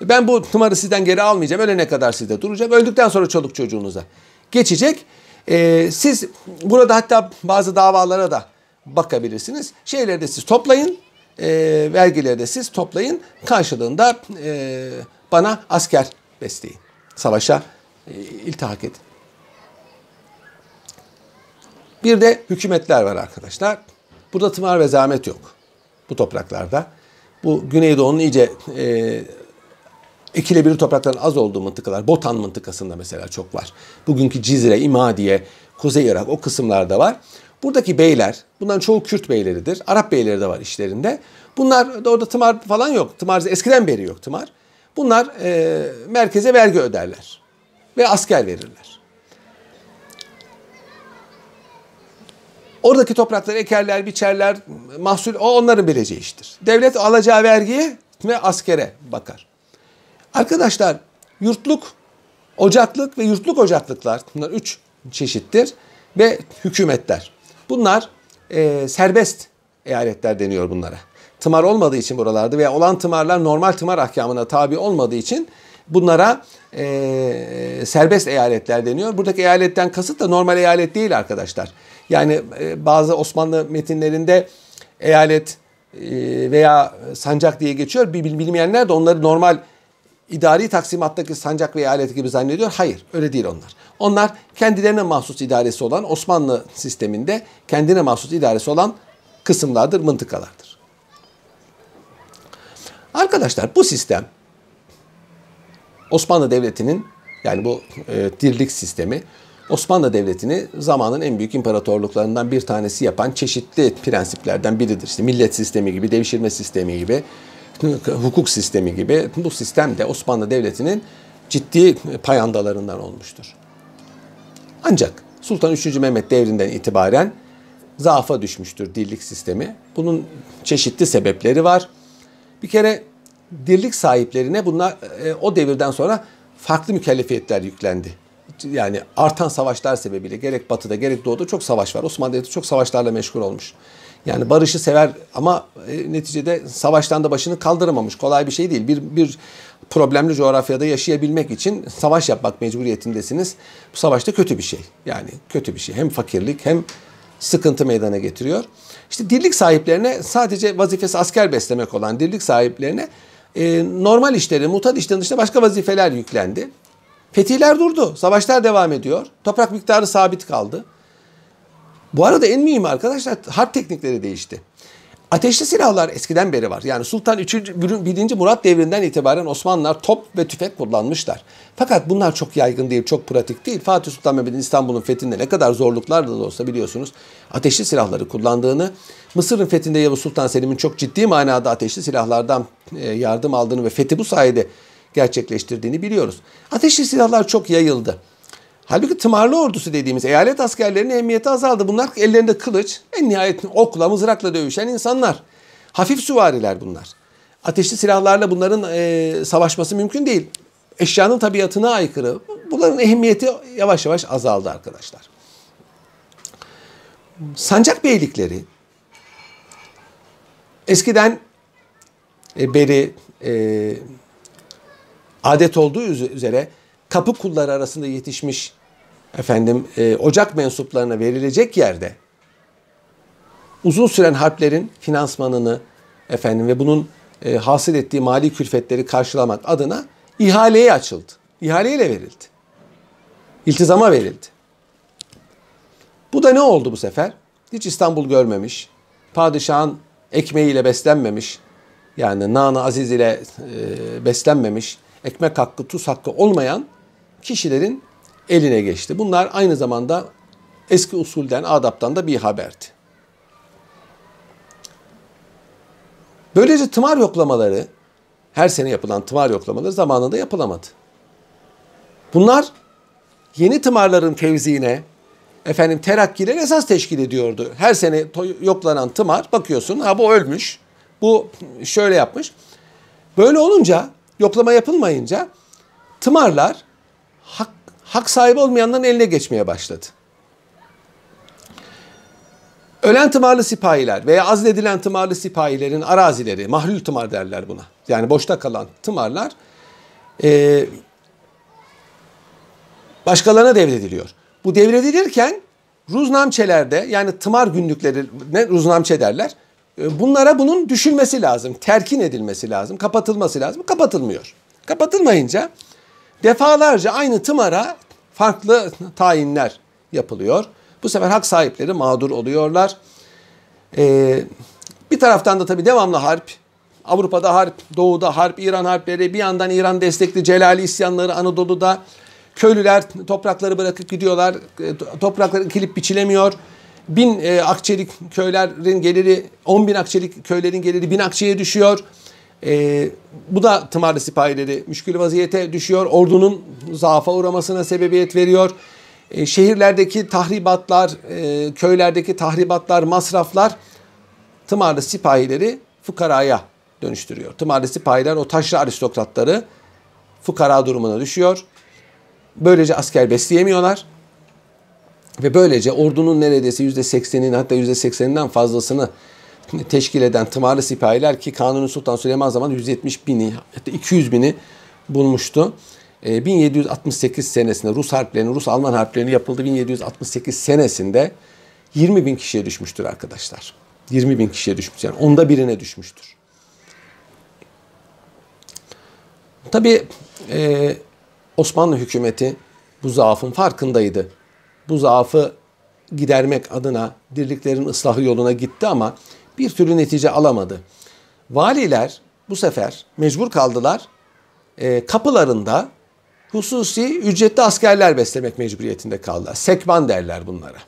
[0.00, 1.62] Ben bu tımarı sizden geri almayacağım.
[1.62, 2.72] Ölene kadar sizde duracak.
[2.72, 4.02] Öldükten sonra çoluk çocuğunuza
[4.50, 5.04] geçecek.
[5.48, 6.24] Ee, siz
[6.62, 8.46] burada hatta bazı davalara da
[8.86, 9.72] bakabilirsiniz.
[9.84, 10.98] Şeyleri de siz toplayın.
[11.38, 11.48] E,
[11.92, 13.20] vergileri de siz toplayın.
[13.44, 14.90] Karşılığında e,
[15.32, 16.06] bana asker
[16.42, 16.78] besleyin.
[17.16, 17.62] Savaşa
[18.06, 18.96] e, iltihak edin.
[22.04, 23.78] Bir de hükümetler var arkadaşlar.
[24.32, 25.40] Burada tımar ve zahmet yok.
[26.10, 26.86] Bu topraklarda.
[27.44, 29.22] Bu Güneydoğu'nun iyice e,
[30.34, 32.06] ekilebilir toprakların az olduğu mıntıkalar.
[32.06, 33.72] Botan mıntıkasında mesela çok var.
[34.06, 35.44] Bugünkü Cizre, İmadiye,
[35.78, 37.16] Kuzey Irak o kısımlarda var.
[37.62, 39.82] Buradaki beyler, bunların çoğu Kürt beyleridir.
[39.86, 41.20] Arap beyleri de var işlerinde.
[41.56, 43.18] Bunlar da orada tımar falan yok.
[43.18, 44.48] Tımar eskiden beri yok tımar.
[44.96, 47.40] Bunlar e, merkeze vergi öderler
[47.96, 49.00] ve asker verirler.
[52.82, 54.56] Oradaki toprakları ekerler, biçerler,
[54.98, 56.56] mahsul o onların bileceği iştir.
[56.62, 59.46] Devlet alacağı vergiye ve askere bakar.
[60.34, 60.96] Arkadaşlar
[61.40, 61.92] yurtluk,
[62.56, 64.78] ocaklık ve yurtluk ocaklıklar bunlar üç
[65.10, 65.74] çeşittir
[66.18, 67.30] ve hükümetler.
[67.68, 68.08] Bunlar
[68.50, 69.48] e, serbest
[69.86, 70.98] eyaletler deniyor bunlara.
[71.46, 75.48] Tımar olmadığı için buralarda veya olan tımarlar normal tımar ahkamına tabi olmadığı için
[75.88, 76.42] bunlara
[76.76, 79.16] e, serbest eyaletler deniyor.
[79.16, 81.72] Buradaki eyaletten kasıt da normal eyalet değil arkadaşlar.
[82.08, 84.48] Yani e, bazı Osmanlı metinlerinde
[85.00, 85.56] eyalet
[85.94, 86.10] e,
[86.50, 88.12] veya sancak diye geçiyor.
[88.12, 89.58] Bilmeyenler de onları normal
[90.30, 92.72] idari taksimattaki sancak ve eyalet gibi zannediyor.
[92.76, 93.76] Hayır öyle değil onlar.
[93.98, 98.94] Onlar kendilerine mahsus idaresi olan Osmanlı sisteminde kendine mahsus idaresi olan
[99.44, 100.65] kısımlardır, mıntıkalardır.
[103.16, 104.24] Arkadaşlar bu sistem
[106.10, 107.06] Osmanlı Devleti'nin
[107.44, 109.22] yani bu e, dirlik sistemi
[109.70, 115.06] Osmanlı Devleti'ni zamanın en büyük imparatorluklarından bir tanesi yapan çeşitli prensiplerden biridir.
[115.06, 117.22] İşte millet sistemi gibi, devşirme sistemi gibi,
[118.22, 121.02] hukuk sistemi gibi bu sistem de Osmanlı Devleti'nin
[121.48, 123.54] ciddi payandalarından olmuştur.
[124.82, 125.86] Ancak Sultan 3.
[125.86, 127.32] Mehmet devrinden itibaren
[127.98, 129.76] zaafa düşmüştür dirlik sistemi.
[129.96, 130.24] Bunun
[130.64, 131.88] çeşitli sebepleri var.
[132.62, 133.02] Bir kere
[133.66, 136.24] dirlik sahiplerine bunlar e, o devirden sonra
[136.58, 138.14] farklı mükellefiyetler yüklendi.
[138.64, 142.02] Yani artan savaşlar sebebiyle gerek batıda gerek doğuda çok savaş var.
[142.02, 143.72] Osmanlı Devleti çok savaşlarla meşgul olmuş.
[144.26, 148.14] Yani barışı sever ama e, neticede savaştan da başını kaldıramamış.
[148.14, 148.88] Kolay bir şey değil.
[148.88, 149.38] Bir, bir
[149.90, 153.54] problemli coğrafyada yaşayabilmek için savaş yapmak mecburiyetindesiniz.
[153.92, 154.80] Bu savaşta kötü bir şey.
[155.06, 155.94] Yani kötü bir şey.
[155.94, 156.84] Hem fakirlik hem
[157.40, 158.64] sıkıntı meydana getiriyor.
[159.10, 163.08] İşte dirlik sahiplerine sadece vazifesi asker beslemek olan dirlik sahiplerine
[163.54, 166.70] e, normal işleri, mutat işlerin dışında başka vazifeler yüklendi.
[167.32, 168.16] Fetihler durdu.
[168.16, 169.26] Savaşlar devam ediyor.
[169.44, 170.84] Toprak miktarı sabit kaldı.
[172.14, 174.60] Bu arada en mühim arkadaşlar harp teknikleri değişti.
[175.30, 176.82] Ateşli silahlar eskiden beri var.
[176.82, 177.54] Yani Sultan 3.
[177.54, 178.34] 1.
[178.34, 181.42] Murat devrinden itibaren Osmanlılar top ve tüfek kullanmışlar.
[181.76, 183.80] Fakat bunlar çok yaygın değil, çok pratik değil.
[183.80, 187.12] Fatih Sultan Mehmet'in İstanbul'un fethinde ne kadar zorluklarla da olsa biliyorsunuz
[187.50, 188.90] ateşli silahları kullandığını,
[189.34, 194.18] Mısır'ın fethinde Yavuz Sultan Selim'in çok ciddi manada ateşli silahlardan e, yardım aldığını ve fethi
[194.18, 194.66] bu sayede
[195.14, 196.36] gerçekleştirdiğini biliyoruz.
[196.72, 198.18] Ateşli silahlar çok yayıldı.
[198.86, 201.88] Halbuki tımarlı ordusu dediğimiz eyalet askerlerinin emniyeti azaldı.
[201.88, 205.42] Bunlar ellerinde kılıç, en nihayet okla, mızrakla dövüşen insanlar.
[205.92, 207.08] Hafif süvariler bunlar.
[207.64, 210.46] Ateşli silahlarla bunların e, savaşması mümkün değil.
[210.98, 212.38] Eşyanın tabiatına aykırı.
[212.70, 215.20] Bunların ehemmiyeti yavaş yavaş azaldı arkadaşlar.
[217.54, 218.64] Sancak beylikleri
[220.88, 221.38] eskiden
[222.60, 223.52] e, beri e,
[225.44, 226.68] adet olduğu üzere
[227.08, 228.72] kapı kulları arasında yetişmiş
[229.38, 232.14] efendim e, ocak mensuplarına verilecek yerde
[233.84, 235.80] uzun süren harplerin finansmanını
[236.30, 237.08] efendim ve bunun
[237.42, 240.04] e, hasıl ettiği mali külfetleri karşılamak adına
[240.38, 241.32] ihaleye açıldı.
[241.60, 242.44] İhaleyle verildi.
[243.66, 244.46] İltizama verildi.
[246.32, 247.32] Bu da ne oldu bu sefer?
[247.72, 248.88] Hiç İstanbul görmemiş.
[249.34, 249.98] Padişahın
[250.32, 251.58] ekmeğiyle beslenmemiş.
[252.16, 254.98] Yani nana aziz ile e, beslenmemiş.
[255.24, 256.86] Ekmek hakkı, tuz hakkı olmayan
[257.42, 258.02] kişilerin
[258.48, 259.18] eline geçti.
[259.18, 260.24] Bunlar aynı zamanda
[260.90, 262.84] eski usulden, adaptan da bir haberdi.
[266.56, 267.86] Böylece tımar yoklamaları,
[268.52, 270.86] her sene yapılan tımar yoklamaları zamanında yapılamadı.
[272.34, 272.66] Bunlar
[273.56, 275.02] yeni tımarların tevziine,
[275.66, 277.72] efendim terakkiler esas teşkil ediyordu.
[277.76, 278.24] Her sene
[278.60, 280.80] yoklanan tımar bakıyorsun ha bu ölmüş,
[281.20, 281.48] bu
[281.84, 282.52] şöyle yapmış.
[283.38, 285.48] Böyle olunca yoklama yapılmayınca
[286.20, 286.76] tımarlar
[287.46, 287.68] hak,
[288.04, 290.06] hak sahibi olmayanların eline geçmeye başladı.
[293.02, 297.82] Ölen tımarlı sipahiler veya azledilen tımarlı sipahilerin arazileri, mahlul tımar derler buna.
[298.08, 299.52] Yani boşta kalan tımarlar
[300.44, 300.84] e,
[303.26, 304.30] başkalarına devrediliyor.
[304.64, 305.60] Bu devredilirken
[306.10, 309.50] ruznamçelerde yani tımar günlükleri ne ruznamçe derler.
[309.98, 313.82] E, bunlara bunun düşülmesi lazım, terkin edilmesi lazım, kapatılması lazım.
[313.86, 314.54] Kapatılmıyor.
[314.86, 315.70] Kapatılmayınca
[316.42, 317.96] defalarca aynı tımara
[318.34, 319.80] farklı tayinler
[320.12, 320.64] yapılıyor.
[321.02, 322.96] Bu sefer hak sahipleri mağdur oluyorlar.
[323.96, 324.44] Ee,
[325.10, 326.44] bir taraftan da tabii devamlı harp.
[327.04, 331.98] Avrupa'da harp, Doğu'da harp, İran harpleri, bir yandan İran destekli Celali isyanları Anadolu'da.
[332.54, 334.54] Köylüler toprakları bırakıp gidiyorlar.
[335.20, 336.52] Toprakları kilip biçilemiyor.
[337.08, 341.98] Bin e, akçelik köylerin geliri, 10 bin akçelik köylerin geliri bin akçeye düşüyor.
[342.64, 343.08] E,
[343.48, 346.06] bu da tımarlı sipahileri müşkül vaziyete düşüyor.
[346.06, 348.70] Ordunun zaafa uğramasına sebebiyet veriyor.
[349.30, 353.76] E, şehirlerdeki tahribatlar, e, köylerdeki tahribatlar, masraflar
[354.66, 356.60] tımarlı sipahileri fukaraya
[357.02, 357.52] dönüştürüyor.
[357.52, 359.64] Tımarlı sipahiler o taşra aristokratları
[360.42, 361.64] fukara durumuna düşüyor.
[362.56, 364.04] Böylece asker besleyemiyorlar.
[365.42, 369.08] Ve böylece ordunun neredeyse yüzde sekseninin hatta yüzde sekseninden fazlasını
[369.88, 374.54] teşkil eden tımarlı sipahiler ki Kanuni Sultan Süleyman zaman 170 bini hatta 200 bini
[375.08, 375.72] bulmuştu.
[376.22, 381.32] 1768 ee, senesinde Rus harplerinin, Rus-Alman harplerinin yapıldığı 1768 senesinde
[381.94, 383.74] 20 bin kişiye düşmüştür arkadaşlar.
[384.10, 386.36] 20 bin kişiye düşmüş yani onda birine düşmüştür.
[389.70, 390.06] Tabi
[390.50, 390.96] e,
[391.56, 392.56] Osmanlı hükümeti
[393.02, 394.30] bu zaafın farkındaydı.
[394.88, 395.54] Bu zaafı
[396.16, 399.14] gidermek adına dirliklerin ıslahı yoluna gitti ama
[399.58, 400.80] bir türlü netice alamadı.
[401.50, 404.02] Valiler bu sefer mecbur kaldılar
[404.78, 405.88] e, kapılarında
[406.52, 409.54] hususi ücretli askerler beslemek mecburiyetinde kaldılar.
[409.54, 410.78] Sekban derler bunlara.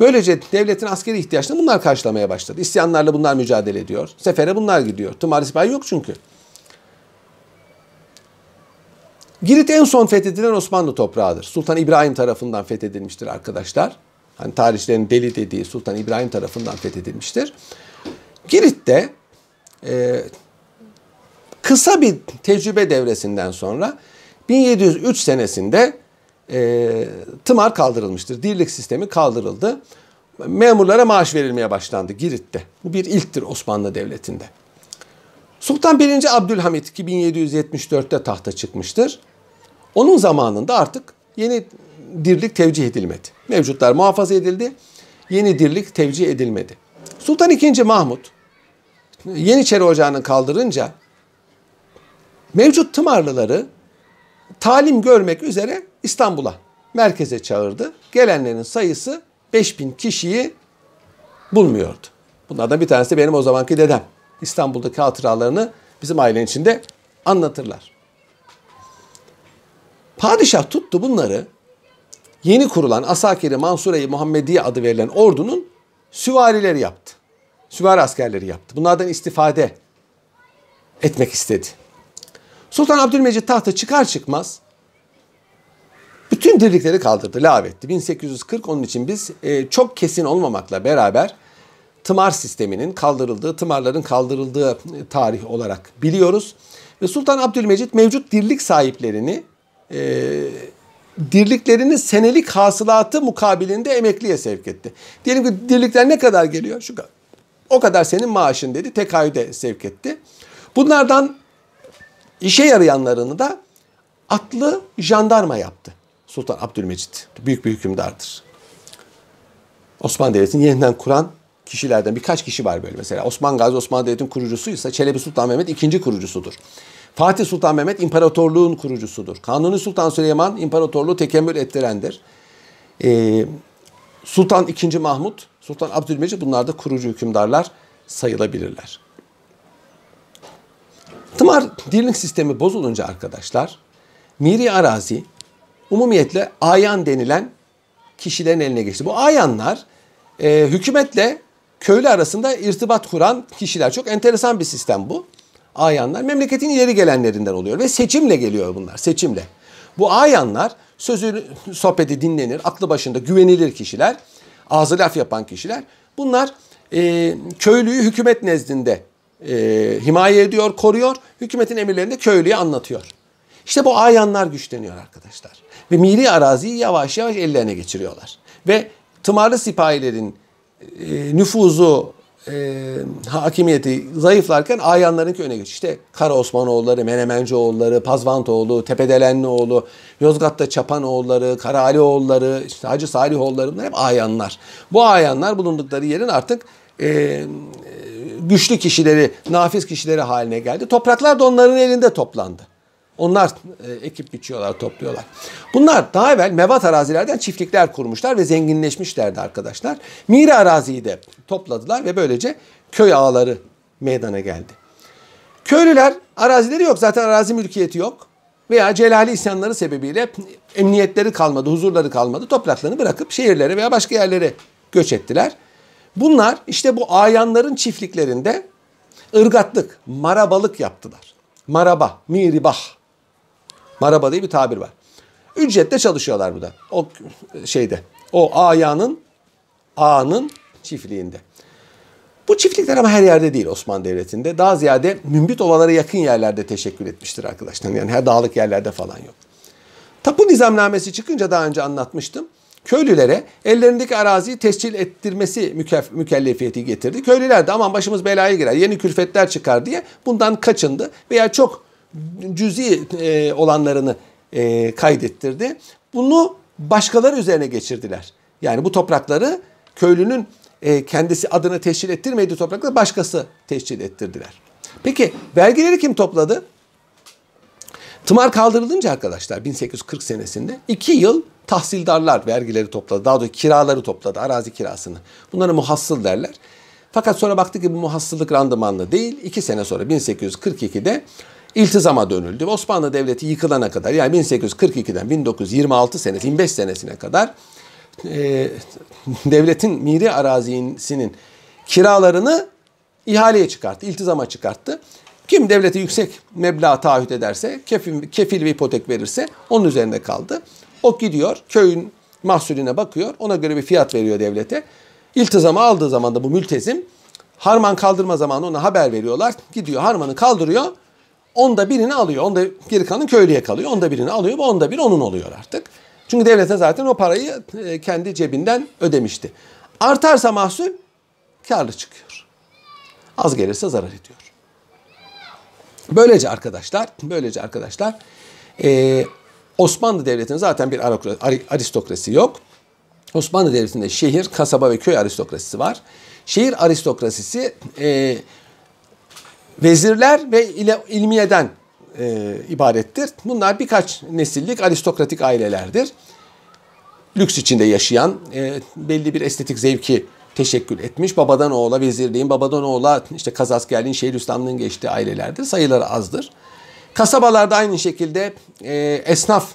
[0.00, 2.60] Böylece devletin askeri ihtiyaçlarını bunlar karşılamaya başladı.
[2.60, 4.10] İsyanlarla bunlar mücadele ediyor.
[4.16, 5.12] Sefere bunlar gidiyor.
[5.12, 6.14] Tımar sipahi yok çünkü.
[9.42, 11.42] Girit en son fethedilen Osmanlı toprağıdır.
[11.42, 13.96] Sultan İbrahim tarafından fethedilmiştir arkadaşlar.
[14.42, 17.52] Hani tarihçilerin deli dediği Sultan İbrahim tarafından fethedilmiştir.
[18.48, 19.12] Girit'te
[19.86, 20.22] e,
[21.62, 23.98] kısa bir tecrübe devresinden sonra
[24.48, 25.96] 1703 senesinde
[26.50, 27.08] e,
[27.44, 28.42] tımar kaldırılmıştır.
[28.42, 29.80] Dirlik sistemi kaldırıldı.
[30.46, 32.62] Memurlara maaş verilmeye başlandı Girit'te.
[32.84, 34.44] Bu bir ilktir Osmanlı Devleti'nde.
[35.60, 36.36] Sultan 1.
[36.36, 39.20] Abdülhamit 1774'te tahta çıkmıştır.
[39.94, 41.64] Onun zamanında artık yeni
[42.24, 43.28] dirlik tevcih edilmedi.
[43.48, 44.72] Mevcutlar muhafaza edildi.
[45.30, 46.76] Yeni dirlik tevcih edilmedi.
[47.18, 47.82] Sultan II.
[47.82, 48.30] Mahmut
[49.24, 50.92] Yeniçeri Ocağı'nı kaldırınca
[52.54, 53.66] mevcut tımarlıları
[54.60, 56.54] talim görmek üzere İstanbul'a
[56.94, 57.92] merkeze çağırdı.
[58.12, 59.22] Gelenlerin sayısı
[59.52, 60.54] 5000 kişiyi
[61.52, 62.06] bulmuyordu.
[62.48, 64.02] Bunlardan bir tanesi benim o zamanki dedem.
[64.40, 65.72] İstanbul'daki hatıralarını
[66.02, 66.82] bizim ailenin içinde
[67.24, 67.92] anlatırlar.
[70.16, 71.46] Padişah tuttu bunları
[72.44, 75.68] yeni kurulan Asakiri Mansure-i Muhammediye adı verilen ordunun
[76.10, 77.12] süvarileri yaptı.
[77.68, 78.76] Süvari askerleri yaptı.
[78.76, 79.74] Bunlardan istifade
[81.02, 81.66] etmek istedi.
[82.70, 84.60] Sultan Abdülmecit tahta çıkar çıkmaz
[86.32, 87.88] bütün dirlikleri kaldırdı, lağvetti.
[87.88, 91.34] 1840 onun için biz e, çok kesin olmamakla beraber
[92.04, 94.76] tımar sisteminin kaldırıldığı, tımarların kaldırıldığı e,
[95.10, 96.54] tarih olarak biliyoruz.
[97.02, 99.42] Ve Sultan Abdülmecit mevcut dirlik sahiplerini
[99.90, 100.00] e,
[101.32, 104.92] dirliklerinin senelik hasılatı mukabilinde emekliye sevk etti.
[105.24, 106.80] Diyelim ki dirlikler ne kadar geliyor?
[106.80, 107.10] Şu kadar.
[107.70, 108.94] O kadar senin maaşın dedi.
[108.94, 110.18] Tekayüde sevk etti.
[110.76, 111.36] Bunlardan
[112.40, 113.60] işe yarayanlarını da
[114.28, 115.92] atlı jandarma yaptı.
[116.26, 118.42] Sultan Abdülmecit büyük bir hükümdardır.
[120.00, 121.30] Osmanlı Devleti'ni yeniden kuran
[121.66, 123.24] kişilerden birkaç kişi var böyle mesela.
[123.24, 126.54] Osman Gazi Osmanlı Devleti'nin kurucusuysa Çelebi Sultan Mehmet ikinci kurucusudur.
[127.14, 129.36] Fatih Sultan Mehmet imparatorluğun kurucusudur.
[129.36, 132.20] Kanuni Sultan Süleyman imparatorluğu tekemmül ettirendir.
[133.04, 133.46] Ee,
[134.24, 134.98] Sultan II.
[134.98, 137.70] Mahmut, Sultan Abdülmecid bunlar da kurucu hükümdarlar
[138.06, 139.00] sayılabilirler.
[141.38, 143.78] Tımar dirlik sistemi bozulunca arkadaşlar
[144.38, 145.24] miri arazi
[145.90, 147.50] umumiyetle ayan denilen
[148.18, 149.04] kişilerin eline geçti.
[149.04, 149.84] Bu ayanlar
[150.40, 151.42] e, hükümetle
[151.80, 153.92] köylü arasında irtibat kuran kişiler.
[153.92, 155.26] Çok enteresan bir sistem bu.
[155.74, 159.42] Ayanlar memleketin ileri gelenlerinden oluyor ve seçimle geliyor bunlar, seçimle.
[159.98, 164.16] Bu ayanlar sözü, sohbeti dinlenir, aklı başında güvenilir kişiler,
[164.70, 165.84] ağzı laf yapan kişiler.
[166.18, 166.54] Bunlar
[166.94, 169.02] e, köylüyü hükümet nezdinde
[169.48, 169.54] e,
[170.06, 171.16] himaye ediyor, koruyor.
[171.40, 173.02] Hükümetin emirlerini de köylüye anlatıyor.
[173.66, 175.52] İşte bu ayanlar güçleniyor arkadaşlar.
[175.92, 178.38] Ve miri araziyi yavaş yavaş ellerine geçiriyorlar.
[178.68, 178.88] Ve
[179.22, 180.36] tımarlı sipahilerin
[180.80, 182.12] e, nüfuzu,
[182.48, 182.94] e,
[183.28, 185.66] hakimiyeti zayıflarken ayanlarınki öne geçiyor.
[185.66, 189.86] İşte Kara Osmanoğulları, Menemencioğulları, Pazvantoğlu, Tepedelenlioğlu,
[190.20, 194.58] Yozgat'ta Çapanoğulları, Karalioğulları, işte Hacı Salihoğulları bunlar hep ayanlar.
[194.92, 196.64] Bu ayanlar bulundukları yerin artık
[197.00, 197.42] e,
[198.40, 200.86] güçlü kişileri, nafiz kişileri haline geldi.
[200.86, 202.71] Topraklar da onların elinde toplandı.
[203.22, 203.50] Onlar
[203.86, 205.24] e, ekip biçiyorlar, topluyorlar.
[205.74, 209.98] Bunlar daha evvel mevat arazilerden çiftlikler kurmuşlar ve zenginleşmişlerdi arkadaşlar.
[210.28, 212.54] Miri araziyi de topladılar ve böylece
[212.92, 213.58] köy ağları
[214.00, 214.72] meydana geldi.
[215.64, 218.26] Köylüler arazileri yok zaten arazi mülkiyeti yok.
[218.70, 220.32] Veya celali isyanları sebebiyle
[220.74, 222.46] emniyetleri kalmadı, huzurları kalmadı.
[222.46, 224.54] Topraklarını bırakıp şehirlere veya başka yerlere
[224.92, 225.52] göç ettiler.
[226.16, 228.66] Bunlar işte bu ayanların çiftliklerinde
[229.36, 231.34] ırgatlık, marabalık yaptılar.
[231.66, 233.01] Maraba, miribah.
[234.02, 234.90] Maraba diye bir tabir var.
[235.56, 236.72] Ücretle çalışıyorlar burada.
[236.90, 237.08] O
[237.64, 238.00] şeyde.
[238.32, 239.20] O ayanın
[239.96, 240.50] ağanın
[240.82, 241.36] çiftliğinde.
[242.48, 244.58] Bu çiftlikler ama her yerde değil Osmanlı Devleti'nde.
[244.58, 247.90] Daha ziyade mümbit ovalara yakın yerlerde teşekkür etmiştir arkadaşlar.
[247.90, 249.34] Yani her dağlık yerlerde falan yok.
[250.22, 252.48] Tapu nizamnamesi çıkınca daha önce anlatmıştım.
[252.84, 257.22] Köylülere ellerindeki araziyi tescil ettirmesi mükef, mükellefiyeti getirdi.
[257.22, 261.10] Köylüler de aman başımız belaya girer, yeni külfetler çıkar diye bundan kaçındı.
[261.30, 261.91] Veya çok
[262.54, 264.16] cüzi e, olanlarını
[264.52, 265.78] e, kaydettirdi.
[266.14, 268.32] Bunu başkaları üzerine geçirdiler.
[268.62, 269.60] Yani bu toprakları
[269.96, 270.46] köylünün
[270.82, 274.60] e, kendisi adını teşkil ettirmediği toprakları başkası teşkil ettirdiler.
[275.02, 276.64] Peki vergileri kim topladı?
[278.26, 283.24] Tımar kaldırılınca arkadaşlar 1840 senesinde 2 yıl tahsildarlar vergileri topladı.
[283.24, 285.18] Daha doğrusu kiraları topladı, arazi kirasını.
[285.52, 286.54] Bunlara muhassıl derler.
[287.12, 289.38] Fakat sonra baktı ki bu muhassıllık randımanlı değil.
[289.42, 291.24] 2 sene sonra 1842'de
[291.74, 292.64] iltizama dönüldü.
[292.64, 297.54] Osmanlı Devleti yıkılana kadar yani 1842'den 1926 senesi 25 senesine kadar
[298.24, 298.70] e,
[299.44, 301.32] devletin miri arazisinin
[301.86, 302.68] kiralarını
[303.26, 305.00] ihaleye çıkarttı, iltizama çıkarttı.
[305.48, 310.62] Kim devlete yüksek meblağ taahhüt ederse, kefil, kefil ve ipotek verirse onun üzerinde kaldı.
[311.02, 313.34] O gidiyor köyün mahsulüne bakıyor.
[313.38, 314.82] Ona göre bir fiyat veriyor devlete.
[315.34, 317.04] İltizamı aldığı zaman da bu mültezim
[317.58, 319.54] harman kaldırma zamanı ona haber veriyorlar.
[319.72, 320.84] Gidiyor harmanı kaldırıyor.
[321.54, 322.42] Onda birini alıyor.
[322.42, 323.90] Onda geri kalan köylüye kalıyor.
[323.90, 324.58] Onda birini alıyor.
[324.58, 325.86] Bu onda bir onun oluyor artık.
[326.28, 329.52] Çünkü devlete zaten o parayı e, kendi cebinden ödemişti.
[330.00, 330.88] Artarsa mahsul
[331.68, 332.46] karlı çıkıyor.
[333.38, 334.38] Az gelirse zarar ediyor.
[336.10, 338.14] Böylece arkadaşlar, böylece arkadaşlar
[338.84, 339.24] e,
[339.78, 341.00] Osmanlı Devleti'nin zaten bir
[341.68, 342.60] aristokrasi yok.
[343.34, 346.00] Osmanlı Devleti'nde şehir, kasaba ve köy aristokrasisi var.
[346.46, 348.38] Şehir aristokrasisi e,
[349.82, 350.68] vezirler ve
[351.08, 351.70] ilmiyeden
[352.18, 353.30] e, ibarettir.
[353.44, 356.08] Bunlar birkaç nesillik aristokratik ailelerdir.
[357.36, 361.36] Lüks içinde yaşayan, e, belli bir estetik zevki teşekkül etmiş.
[361.36, 365.64] Babadan oğula vezirliğin, babadan oğula işte kazaskerliğin, şehir üstamlığın geçtiği ailelerdir.
[365.64, 366.50] Sayıları azdır.
[367.14, 368.52] Kasabalarda aynı şekilde
[368.84, 369.72] e, esnaf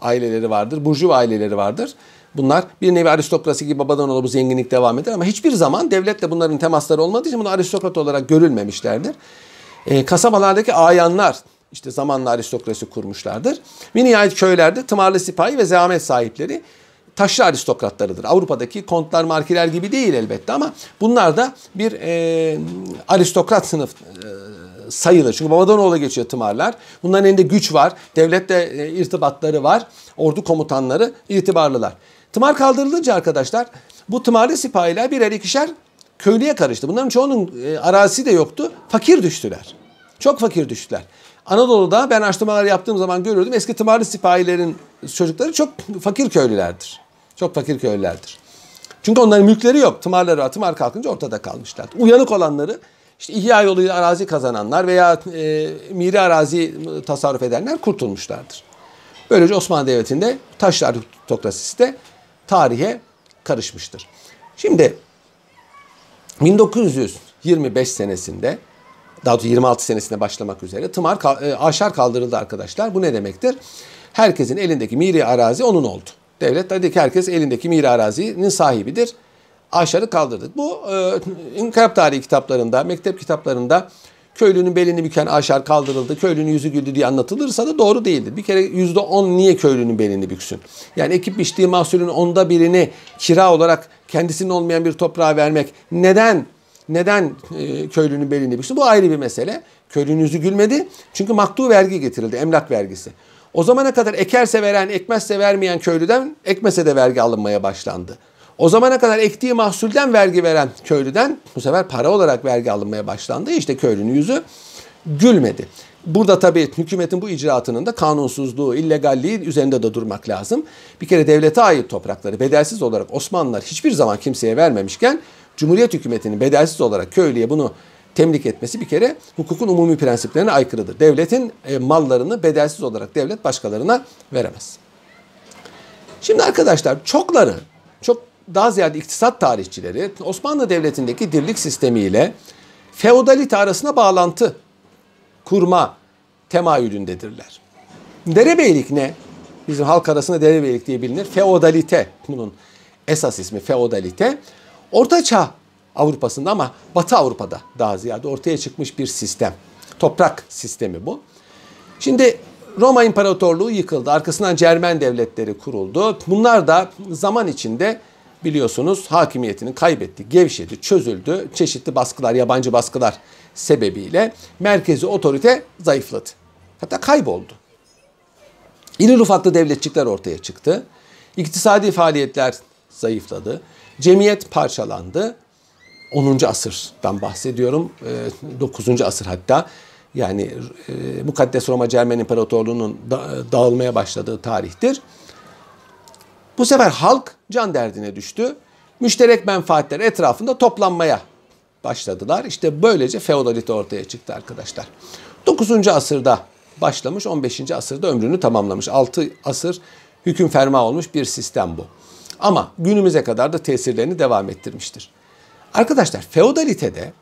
[0.00, 1.94] aileleri vardır, burjuva aileleri vardır.
[2.36, 6.30] Bunlar bir nevi aristokrasi gibi babadan oğula bu zenginlik devam eder ama hiçbir zaman devletle
[6.30, 9.14] bunların temasları olmadığı için bunu aristokrat olarak görülmemişlerdir.
[9.86, 11.36] E, kasabalardaki ayanlar
[11.72, 13.58] işte zamanla aristokrasi kurmuşlardır.
[13.94, 16.62] Ve köylerde tımarlı sipahi ve zahmet sahipleri
[17.16, 18.24] taşlı aristokratlarıdır.
[18.24, 22.58] Avrupa'daki kontlar, markiler gibi değil elbette ama bunlar da bir e,
[23.08, 24.26] aristokrat sınıf e,
[24.90, 25.32] sayılır.
[25.32, 26.74] Çünkü babadan oğula geçiyor tımarlar.
[27.02, 27.92] Bunların elinde güç var.
[28.16, 29.86] Devletle e, irtibatları var.
[30.16, 31.92] Ordu komutanları itibarlılar.
[32.32, 33.66] Tımar kaldırılınca arkadaşlar
[34.08, 35.70] bu tımarlı sipahiler birer ikişer
[36.18, 36.88] köylüye karıştı.
[36.88, 38.72] Bunların çoğunun e, arazisi de yoktu.
[38.88, 39.74] Fakir düştüler.
[40.18, 41.02] Çok fakir düştüler.
[41.46, 43.52] Anadolu'da ben araştırmalar yaptığım zaman görürdüm.
[43.52, 44.76] Eski tımarlı sipahilerin
[45.14, 45.68] çocukları çok
[46.00, 47.00] fakir köylülerdir.
[47.36, 48.38] Çok fakir köylülerdir.
[49.02, 50.02] Çünkü onların mülkleri yok.
[50.02, 51.86] Tımarları tımar kalkınca ortada kalmışlar.
[51.98, 52.80] Uyanık olanları
[53.18, 56.74] işte ihya yoluyla arazi kazananlar veya e, miri arazi
[57.06, 58.62] tasarruf edenler kurtulmuşlardır.
[59.30, 61.96] Böylece Osmanlı Devleti'nde taşlı aristokrasisi de
[62.50, 63.00] tarihe
[63.44, 64.06] karışmıştır.
[64.56, 64.96] Şimdi
[66.40, 68.58] 1925 senesinde
[69.24, 72.94] daha doğrusu 26 senesinde başlamak üzere tımar e, aşar kaldırıldı arkadaşlar.
[72.94, 73.56] Bu ne demektir?
[74.12, 76.10] Herkesin elindeki miri arazi onun oldu.
[76.40, 79.10] Devlet dedi ki herkes elindeki miri arazinin sahibidir.
[79.72, 80.56] Aşarı kaldırdık.
[80.56, 81.14] Bu e,
[81.56, 83.88] inkılap tarihi kitaplarında, mektep kitaplarında
[84.34, 88.36] köylünün belini büken aşar kaldırıldı, köylünün yüzü güldü diye anlatılırsa da doğru değildir.
[88.36, 90.60] Bir kere yüzde on niye köylünün belini büksün?
[90.96, 96.46] Yani ekip biçtiği mahsulün onda birini kira olarak kendisinin olmayan bir toprağa vermek neden
[96.88, 98.76] neden e, köylünün belini büksün?
[98.76, 99.62] Bu ayrı bir mesele.
[99.88, 100.88] Köylünün yüzü gülmedi.
[101.12, 103.10] Çünkü maktu vergi getirildi, emlak vergisi.
[103.54, 108.18] O zamana kadar ekerse veren, ekmezse vermeyen köylüden ekmese de vergi alınmaya başlandı.
[108.60, 113.50] O zamana kadar ektiği mahsulden vergi veren köylüden bu sefer para olarak vergi alınmaya başlandı.
[113.50, 114.42] İşte köylünün yüzü
[115.06, 115.68] gülmedi.
[116.06, 120.62] Burada tabii hükümetin bu icraatının da kanunsuzluğu, illegalliği üzerinde de durmak lazım.
[121.00, 125.20] Bir kere devlete ait toprakları bedelsiz olarak Osmanlılar hiçbir zaman kimseye vermemişken
[125.56, 127.72] Cumhuriyet hükümetinin bedelsiz olarak köylüye bunu
[128.14, 131.00] temlik etmesi bir kere hukukun umumi prensiplerine aykırıdır.
[131.00, 134.76] Devletin e, mallarını bedelsiz olarak devlet başkalarına veremez.
[136.20, 137.54] Şimdi arkadaşlar çokları,
[138.02, 142.34] çok daha ziyade iktisat tarihçileri Osmanlı Devleti'ndeki dirlik sistemiyle
[142.92, 144.56] feodalite arasında bağlantı
[145.44, 145.96] kurma
[146.48, 147.60] temayülündedirler.
[148.26, 149.14] Derebeylik ne?
[149.68, 151.24] Bizim halk arasında derebeylik diye bilinir.
[151.24, 152.52] Feodalite bunun
[153.08, 154.38] esas ismi feodalite.
[154.92, 155.50] Orta Çağ
[155.96, 159.54] Avrupa'sında ama Batı Avrupa'da daha ziyade ortaya çıkmış bir sistem.
[159.98, 161.20] Toprak sistemi bu.
[162.00, 162.38] Şimdi
[162.80, 164.10] Roma İmparatorluğu yıkıldı.
[164.10, 166.18] Arkasından Cermen devletleri kuruldu.
[166.26, 168.00] Bunlar da zaman içinde
[168.44, 171.48] biliyorsunuz hakimiyetini kaybetti, gevşedi, çözüldü.
[171.54, 173.18] Çeşitli baskılar, yabancı baskılar
[173.54, 176.30] sebebiyle merkezi otorite zayıfladı.
[176.80, 177.52] Hatta kayboldu.
[178.98, 180.86] İri ufaklı devletçikler ortaya çıktı.
[181.36, 182.54] İktisadi faaliyetler
[182.90, 183.62] zayıfladı.
[184.00, 185.36] Cemiyet parçalandı.
[186.12, 186.38] 10.
[186.46, 187.92] asırdan bahsediyorum.
[188.60, 188.88] 9.
[188.88, 189.66] Ee, asır hatta.
[190.14, 190.54] Yani
[190.88, 192.98] e, Mukaddes Roma Cermen İmparatorluğu'nun
[193.52, 195.02] dağılmaya başladığı tarihtir.
[196.58, 198.56] Bu sefer halk can derdine düştü.
[199.00, 201.20] Müşterek menfaatler etrafında toplanmaya
[201.84, 202.44] başladılar.
[202.44, 204.86] İşte böylece feodalite ortaya çıktı arkadaşlar.
[205.46, 205.88] 9.
[205.88, 206.40] asırda
[206.80, 207.70] başlamış, 15.
[207.70, 208.88] asırda ömrünü tamamlamış.
[208.88, 209.80] 6 asır
[210.26, 211.86] hüküm ferma olmuş bir sistem bu.
[212.40, 215.10] Ama günümüze kadar da tesirlerini devam ettirmiştir.
[215.74, 217.12] Arkadaşlar feodalitede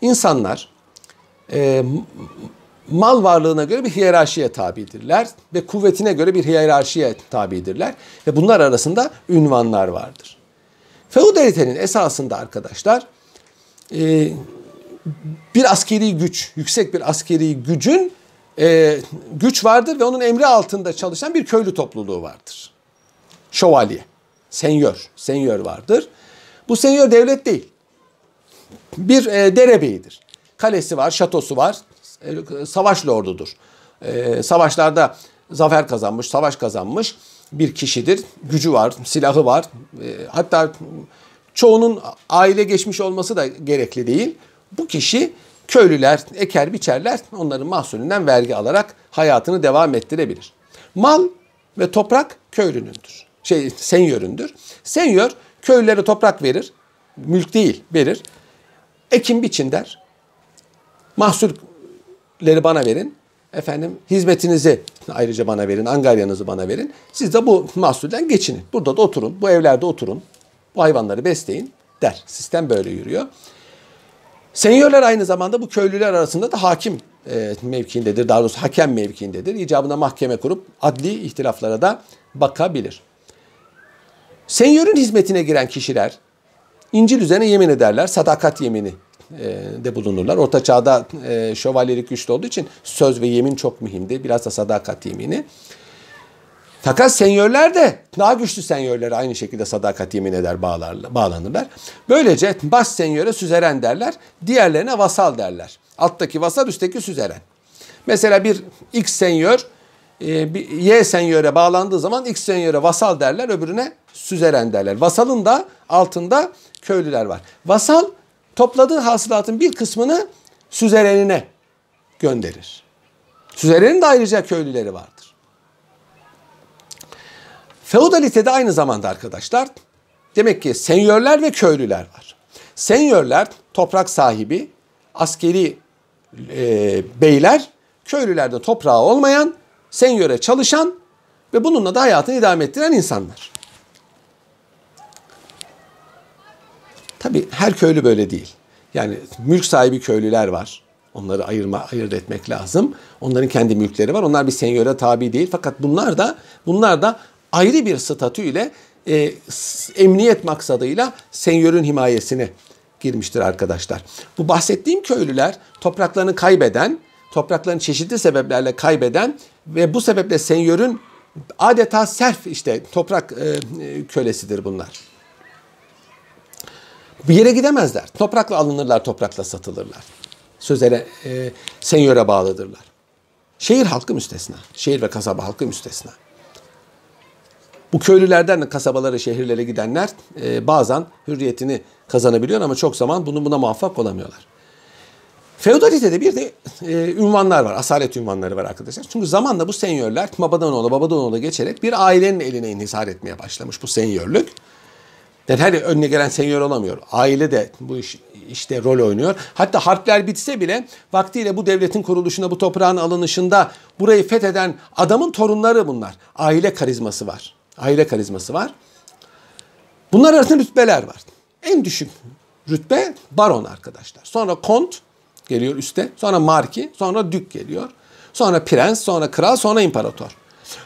[0.00, 0.68] insanlar
[1.52, 1.84] e,
[2.90, 7.94] mal varlığına göre bir hiyerarşiye tabidirler ve kuvvetine göre bir hiyerarşiye tabidirler
[8.26, 10.36] ve bunlar arasında ünvanlar vardır.
[11.10, 13.06] Feodalitenin esasında arkadaşlar
[13.94, 14.32] e,
[15.54, 18.12] bir askeri güç, yüksek bir askeri gücün
[18.58, 18.98] e,
[19.32, 22.70] güç vardır ve onun emri altında çalışan bir köylü topluluğu vardır.
[23.52, 24.04] Şövalye,
[24.50, 26.08] senyör, senyör vardır.
[26.68, 27.68] Bu senyör devlet değil.
[28.98, 30.20] Bir e, derebeyidir.
[30.56, 31.76] Kalesi var, şatosu var,
[32.66, 33.48] savaş lordudur.
[34.02, 35.16] E, savaşlarda
[35.50, 37.16] zafer kazanmış, savaş kazanmış
[37.52, 38.20] bir kişidir.
[38.42, 39.64] Gücü var, silahı var.
[40.02, 40.72] E, hatta
[41.54, 44.34] çoğunun aile geçmiş olması da gerekli değil.
[44.78, 45.32] Bu kişi
[45.68, 50.52] köylüler eker biçerler onların mahsulünden vergi alarak hayatını devam ettirebilir.
[50.94, 51.28] Mal
[51.78, 53.26] ve toprak köylünündür.
[53.42, 54.54] Şey senyöründür.
[54.84, 55.30] Senyör
[55.62, 56.72] köylülere toprak verir.
[57.16, 58.22] Mülk değil verir.
[59.10, 60.04] Ekin biçin der.
[62.40, 63.14] Mahsulleri bana verin.
[63.52, 65.86] Efendim hizmetinizi ayrıca bana verin.
[65.86, 66.92] Angaryanızı bana verin.
[67.12, 68.62] Siz de bu mahsulden geçinin.
[68.72, 69.36] Burada da oturun.
[69.40, 70.22] Bu evlerde oturun.
[70.76, 72.22] Bu hayvanları besleyin der.
[72.26, 73.26] Sistem böyle yürüyor.
[74.52, 76.98] Senyörler aynı zamanda bu köylüler arasında da hakim
[77.30, 78.28] e, mevkiindedir.
[78.28, 79.54] Daha doğrusu hakem mevkiindedir.
[79.54, 82.02] İcabında mahkeme kurup adli ihtilaflara da
[82.34, 83.02] bakabilir.
[84.46, 86.18] Senyörün hizmetine giren kişiler
[86.92, 88.06] İncil üzerine yemin ederler.
[88.06, 88.92] Sadakat yemini
[89.84, 90.36] de bulunurlar.
[90.36, 94.24] Orta çağda e, şövalyelik güçlü olduğu için söz ve yemin çok mühimdi.
[94.24, 95.44] Biraz da sadakat yemini.
[96.82, 101.66] Fakat senyörler de daha güçlü senyörlere aynı şekilde sadakat yemin eder bağlarla, bağlanırlar.
[102.08, 104.14] Böylece baş senyöre süzeren derler.
[104.46, 105.78] Diğerlerine vasal derler.
[105.98, 107.40] Alttaki vasal üstteki süzeren.
[108.06, 109.66] Mesela bir X senyör
[110.20, 110.30] e,
[110.78, 114.96] Y senyöre bağlandığı zaman X senyöre vasal derler öbürüne süzeren derler.
[114.96, 117.40] Vasalın da altında köylüler var.
[117.66, 118.04] Vasal
[118.56, 120.28] topladığı hasılatın bir kısmını
[120.70, 121.44] süzerenine
[122.18, 122.82] gönderir.
[123.56, 125.34] Süzerenin de ayrıca köylüleri vardır.
[127.84, 129.68] Feodalitede aynı zamanda arkadaşlar
[130.36, 132.36] demek ki senyörler ve köylüler var.
[132.74, 134.70] Senyörler toprak sahibi,
[135.14, 135.78] askeri
[136.50, 137.68] e, beyler,
[138.04, 139.54] köylülerde toprağı olmayan,
[139.90, 140.94] senyöre çalışan
[141.54, 143.50] ve bununla da hayatını idame ettiren insanlar.
[147.24, 148.54] Tabi her köylü böyle değil.
[148.94, 150.82] Yani mülk sahibi köylüler var.
[151.14, 152.94] Onları ayırma, ayırt etmek lazım.
[153.20, 154.22] Onların kendi mülkleri var.
[154.22, 155.48] Onlar bir senyöre tabi değil.
[155.52, 157.18] Fakat bunlar da bunlar da
[157.52, 158.70] ayrı bir statüyle
[159.08, 159.32] e,
[159.96, 162.48] emniyet maksadıyla senyörün himayesine
[163.00, 164.02] girmiştir arkadaşlar.
[164.38, 166.98] Bu bahsettiğim köylüler topraklarını kaybeden,
[167.32, 171.00] topraklarını çeşitli sebeplerle kaybeden ve bu sebeple senyörün
[171.58, 173.32] adeta serf işte toprak
[173.80, 175.13] e, kölesidir bunlar.
[177.28, 178.06] Bir yere gidemezler.
[178.18, 180.04] Toprakla alınırlar, toprakla satılırlar.
[180.58, 182.84] Sözlere, e, senyöre bağlıdırlar.
[183.58, 184.56] Şehir halkı müstesna.
[184.74, 186.12] Şehir ve kasaba halkı müstesna.
[187.92, 190.08] Bu köylülerden de kasabalara, şehirlere gidenler
[190.42, 194.46] e, bazen hürriyetini kazanabiliyor ama çok zaman bunu buna muvaffak olamıyorlar.
[195.58, 197.74] Feodalitede bir de e, ünvanlar var.
[197.74, 199.04] Asalet ünvanları var arkadaşlar.
[199.08, 203.82] Çünkü zamanla bu senyörler babadan oğula babadan oğula geçerek bir ailenin eline inhisar etmeye başlamış
[203.82, 204.48] bu senyörlük.
[205.48, 206.98] Yani her önüne gelen senyör olamıyor.
[207.12, 208.18] Aile de bu iş,
[208.48, 209.34] işte rol oynuyor.
[209.54, 213.70] Hatta harpler bitse bile vaktiyle bu devletin kuruluşunda, bu toprağın alınışında
[214.00, 216.14] burayı fetheden adamın torunları bunlar.
[216.36, 217.54] Aile karizması var.
[217.78, 218.74] Aile karizması var.
[220.12, 221.16] Bunlar arasında rütbeler var.
[221.62, 222.10] En düşük
[222.70, 224.24] rütbe baron arkadaşlar.
[224.24, 225.00] Sonra kont
[225.48, 226.08] geliyor üste.
[226.16, 227.88] Sonra marki, sonra dük geliyor.
[228.32, 230.36] Sonra prens, sonra kral, sonra imparator.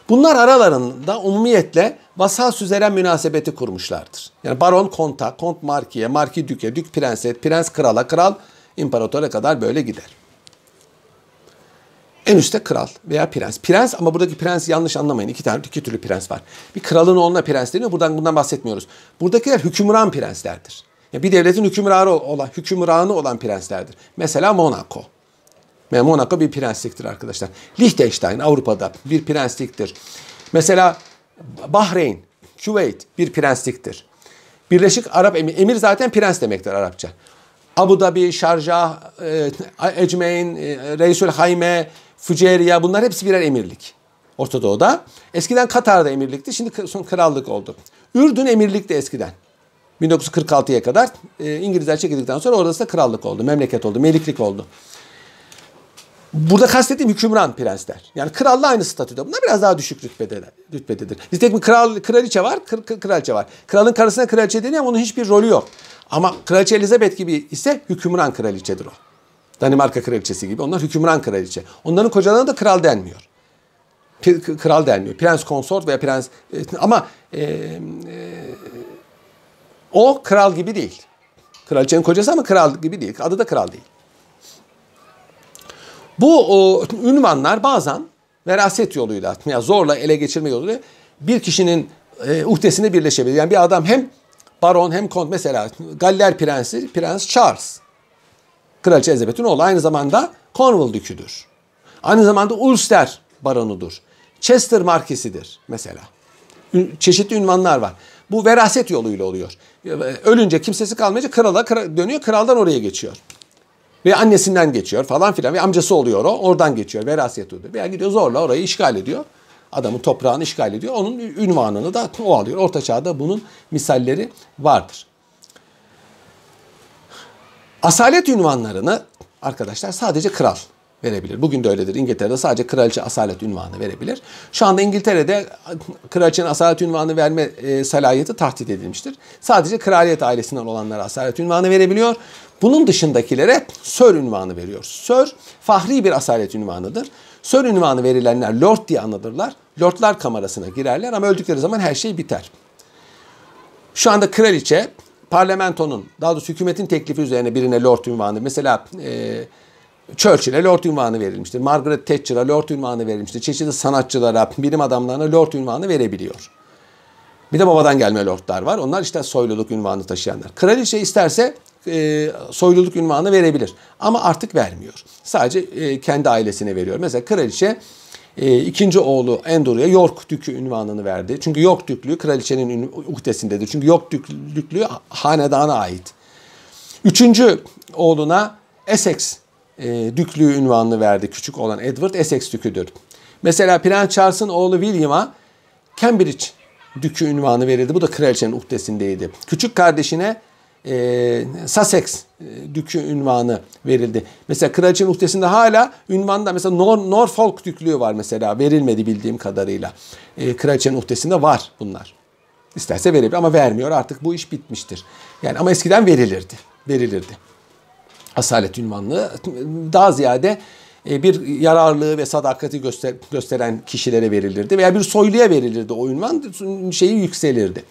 [0.08, 4.30] Bunlar aralarında umumiyetle vasal süzeren münasebeti kurmuşlardır.
[4.44, 8.34] Yani baron konta, kont markiye, marki düke, dük prenset, prens krala, kral
[8.76, 10.06] imparatora kadar böyle gider.
[12.26, 13.58] En üstte kral veya prens.
[13.58, 15.28] Prens ama buradaki prens yanlış anlamayın.
[15.28, 16.40] İki tane iki türlü prens var.
[16.76, 17.92] Bir kralın oğluna prens deniyor.
[17.92, 18.86] Buradan bundan bahsetmiyoruz.
[19.20, 20.84] Buradakiler hükümran prenslerdir.
[21.12, 23.96] Yani bir devletin hükümranı olan, hükümranı olan prenslerdir.
[24.16, 25.04] Mesela Monaco.
[25.92, 27.48] Ve Monaco bir prensliktir arkadaşlar.
[27.80, 29.94] Liechtenstein Avrupa'da bir prensliktir.
[30.52, 30.96] Mesela
[31.68, 32.18] Bahreyn,
[32.58, 34.06] Küveyt bir prensliktir.
[34.70, 37.08] Birleşik Arap Emir, emir zaten prens demektir Arapça.
[37.76, 39.50] Abu Dhabi, Şarjah, e,
[39.96, 43.94] Ecmeyn, e, Reisül Hayme, Füceriya bunlar hepsi birer emirlik.
[44.38, 45.04] Orta Doğu'da.
[45.34, 46.52] Eskiden Katar'da emirlikti.
[46.52, 47.76] Şimdi son krallık oldu.
[48.14, 49.30] Ürdün emirlikti eskiden.
[50.02, 51.08] 1946'ya kadar
[51.40, 53.44] e, İngilizler çekildikten sonra orası da krallık oldu.
[53.44, 54.00] Memleket oldu.
[54.00, 54.66] Meliklik oldu.
[56.32, 58.12] Burada kastettiğim hükümran prensler.
[58.14, 59.26] Yani kralla aynı statüde.
[59.26, 61.18] Bunlar biraz daha düşük rütbedeler, rütbededir.
[61.32, 63.46] Nitekim kral, kraliçe var, kır, kraliçe var.
[63.66, 65.68] Kralın karısına kraliçe deniyor ama onun hiçbir rolü yok.
[66.10, 68.90] Ama kraliçe Elizabeth gibi ise hükümran kraliçedir o.
[69.60, 70.62] Danimarka kraliçesi gibi.
[70.62, 71.62] Onlar hükümran kraliçe.
[71.84, 73.28] Onların kocalarına da kral denmiyor.
[74.58, 75.16] Kral denmiyor.
[75.16, 77.78] Prens konsort veya prens e, ama e, e,
[79.92, 81.02] o kral gibi değil.
[81.68, 83.14] Kraliçenin kocası ama kral gibi değil.
[83.20, 83.84] Adı da kral değil.
[86.20, 88.02] Bu o, ünvanlar bazen
[88.46, 90.80] veraset yoluyla yani zorla ele geçirme yoluyla
[91.20, 91.90] bir kişinin
[92.26, 93.34] e, uhdesine birleşebilir.
[93.34, 94.10] Yani bir adam hem
[94.62, 97.80] baron hem kont mesela Galler prensi Prens Charles.
[98.82, 101.46] Kraliçe Elizabeth'in oğlu aynı zamanda Cornwall düküdür.
[102.02, 104.00] Aynı zamanda Ulster baronudur.
[104.40, 106.00] Chester markesidir mesela.
[107.00, 107.92] Çeşitli ünvanlar var.
[108.30, 109.52] Bu veraset yoluyla oluyor.
[110.24, 111.66] Ölünce kimsesi kalmayınca krala
[111.96, 113.16] dönüyor, kraldan oraya geçiyor.
[114.06, 115.54] Ve annesinden geçiyor falan filan.
[115.54, 116.38] Ve amcası oluyor o.
[116.38, 117.06] Oradan geçiyor.
[117.06, 117.74] Veraset oluyor.
[117.74, 119.24] Veya gidiyor zorla orayı işgal ediyor.
[119.72, 120.94] Adamın toprağını işgal ediyor.
[120.94, 122.58] Onun ünvanını da o alıyor.
[122.58, 125.06] Orta çağda bunun misalleri vardır.
[127.82, 129.02] Asalet ünvanlarını
[129.42, 130.56] arkadaşlar sadece kral
[131.04, 131.42] verebilir.
[131.42, 131.94] Bugün de öyledir.
[131.94, 134.22] İngiltere'de sadece kraliçe asalet ünvanı verebilir.
[134.52, 135.46] Şu anda İngiltere'de
[136.10, 139.14] kraliçenin asalet ünvanı verme e, salayeti tahdit edilmiştir.
[139.40, 142.16] Sadece kraliyet ailesinden olanlara asalet ünvanı verebiliyor.
[142.62, 144.84] Bunun dışındakilere Sir ünvanı veriyor.
[144.84, 147.08] Sir fahri bir asalet ünvanıdır.
[147.42, 149.52] Sir ünvanı verilenler Lord diye anılırlar.
[149.80, 152.50] Lordlar kamerasına girerler ama öldükleri zaman her şey biter.
[153.94, 154.88] Şu anda kraliçe
[155.30, 159.44] parlamentonun daha doğrusu hükümetin teklifi üzerine birine Lord ünvanı mesela e,
[160.16, 161.60] Churchill'e Lord ünvanı verilmiştir.
[161.60, 163.40] Margaret Thatcher'a Lord ünvanı verilmiştir.
[163.40, 166.50] Çeşitli sanatçılara, bilim adamlarına Lord ünvanı verebiliyor.
[167.52, 168.78] Bir de babadan gelme lordlar var.
[168.78, 170.54] Onlar işte soyluluk ünvanı taşıyanlar.
[170.54, 171.54] Kraliçe isterse
[171.86, 173.74] e, soyluluk ünvanı verebilir.
[174.00, 175.04] Ama artık vermiyor.
[175.22, 176.98] Sadece e, kendi ailesine veriyor.
[177.00, 177.78] Mesela kraliçe
[178.36, 181.38] e, ikinci oğlu Andrew'ya York Dükü ünvanını verdi.
[181.40, 183.66] Çünkü York Düklüğü kraliçenin uhdesindedir.
[183.66, 184.10] Çünkü York
[184.54, 186.14] Düklüğü hanedana ait.
[187.04, 187.60] Üçüncü
[187.94, 189.36] oğluna Essex
[189.78, 191.30] e, düklüğü ünvanını verdi.
[191.30, 192.88] Küçük olan Edward Essex düküdür.
[193.42, 195.34] Mesela Prens Charles'ın oğlu William'a
[195.96, 196.44] Cambridge
[197.02, 197.94] dükü ünvanı verildi.
[197.94, 199.30] Bu da kraliçenin uhdesindeydi.
[199.46, 200.36] Küçük kardeşine
[200.86, 204.24] e, Sussex e, dükü ünvanı verildi.
[204.48, 209.92] Mesela kraliçenin uhdesinde hala ünvanda mesela Nor Norfolk düklüğü var mesela verilmedi bildiğim kadarıyla.
[210.38, 212.14] E, kraliçenin uhdesinde var bunlar.
[212.76, 215.04] İsterse verebilir ama vermiyor artık bu iş bitmiştir.
[215.42, 216.54] Yani ama eskiden verilirdi.
[216.88, 217.48] Verilirdi.
[218.38, 219.32] Asalet ünvanlığı
[219.92, 220.58] daha ziyade
[221.10, 226.44] e, bir yararlığı ve sadakati göster gösteren kişilere verilirdi veya bir soyluya verilirdi o ünvan
[226.90, 227.84] şeyi yükselirdi.